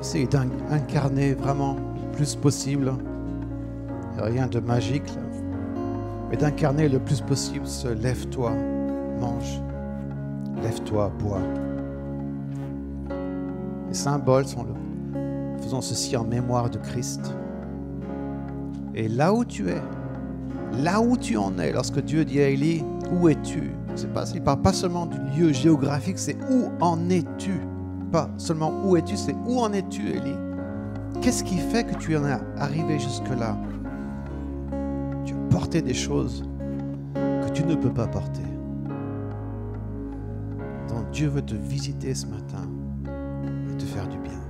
Essayez 0.00 0.26
d'incarner 0.26 1.34
vraiment 1.34 1.74
le 1.74 2.16
plus 2.16 2.34
possible. 2.34 2.94
Rien 4.16 4.46
de 4.46 4.58
magique, 4.58 5.12
mais 6.30 6.38
d'incarner 6.38 6.88
le 6.88 6.98
plus 6.98 7.20
possible 7.20 7.66
ce 7.66 7.88
lève-toi, 7.88 8.52
mange, 9.20 9.60
lève-toi, 10.62 11.12
bois. 11.18 11.42
Les 13.88 13.94
symboles 13.94 14.46
sont 14.46 14.64
là. 14.64 15.20
Faisons 15.60 15.82
ceci 15.82 16.16
en 16.16 16.24
mémoire 16.24 16.70
de 16.70 16.78
Christ. 16.78 17.34
Et 18.94 19.08
là 19.08 19.34
où 19.34 19.44
tu 19.44 19.68
es, 19.68 19.82
là 20.72 21.00
où 21.00 21.16
tu 21.16 21.36
en 21.36 21.58
es, 21.58 21.72
lorsque 21.72 22.00
Dieu 22.00 22.24
dit 22.24 22.40
à 22.40 22.48
Élie, 22.48 22.84
où 23.12 23.28
es-tu? 23.28 23.72
Pas, 24.14 24.24
Il 24.30 24.40
ne 24.40 24.44
parle 24.44 24.62
pas 24.62 24.72
seulement 24.72 25.06
du 25.06 25.18
lieu 25.36 25.52
géographique, 25.52 26.18
c'est 26.18 26.36
où 26.50 26.70
en 26.80 27.10
es-tu? 27.10 27.60
Pas 28.10 28.30
seulement 28.36 28.72
où 28.84 28.96
es-tu, 28.96 29.16
c'est 29.16 29.34
où 29.46 29.58
en 29.58 29.72
es-tu, 29.72 30.08
Élie? 30.08 30.36
Qu'est-ce 31.20 31.44
qui 31.44 31.58
fait 31.58 31.84
que 31.84 31.94
tu 31.96 32.16
en 32.16 32.26
es 32.26 32.38
arrivé 32.58 32.98
jusque-là? 32.98 33.56
Tu 35.24 35.34
as 35.34 35.50
porté 35.50 35.82
des 35.82 35.94
choses 35.94 36.44
que 37.14 37.50
tu 37.52 37.64
ne 37.64 37.74
peux 37.74 37.92
pas 37.92 38.06
porter. 38.06 38.42
Donc 40.88 41.10
Dieu 41.12 41.28
veut 41.28 41.42
te 41.42 41.54
visiter 41.54 42.14
ce 42.14 42.26
matin 42.26 42.68
et 43.70 43.76
te 43.76 43.84
faire 43.84 44.08
du 44.08 44.18
bien. 44.18 44.41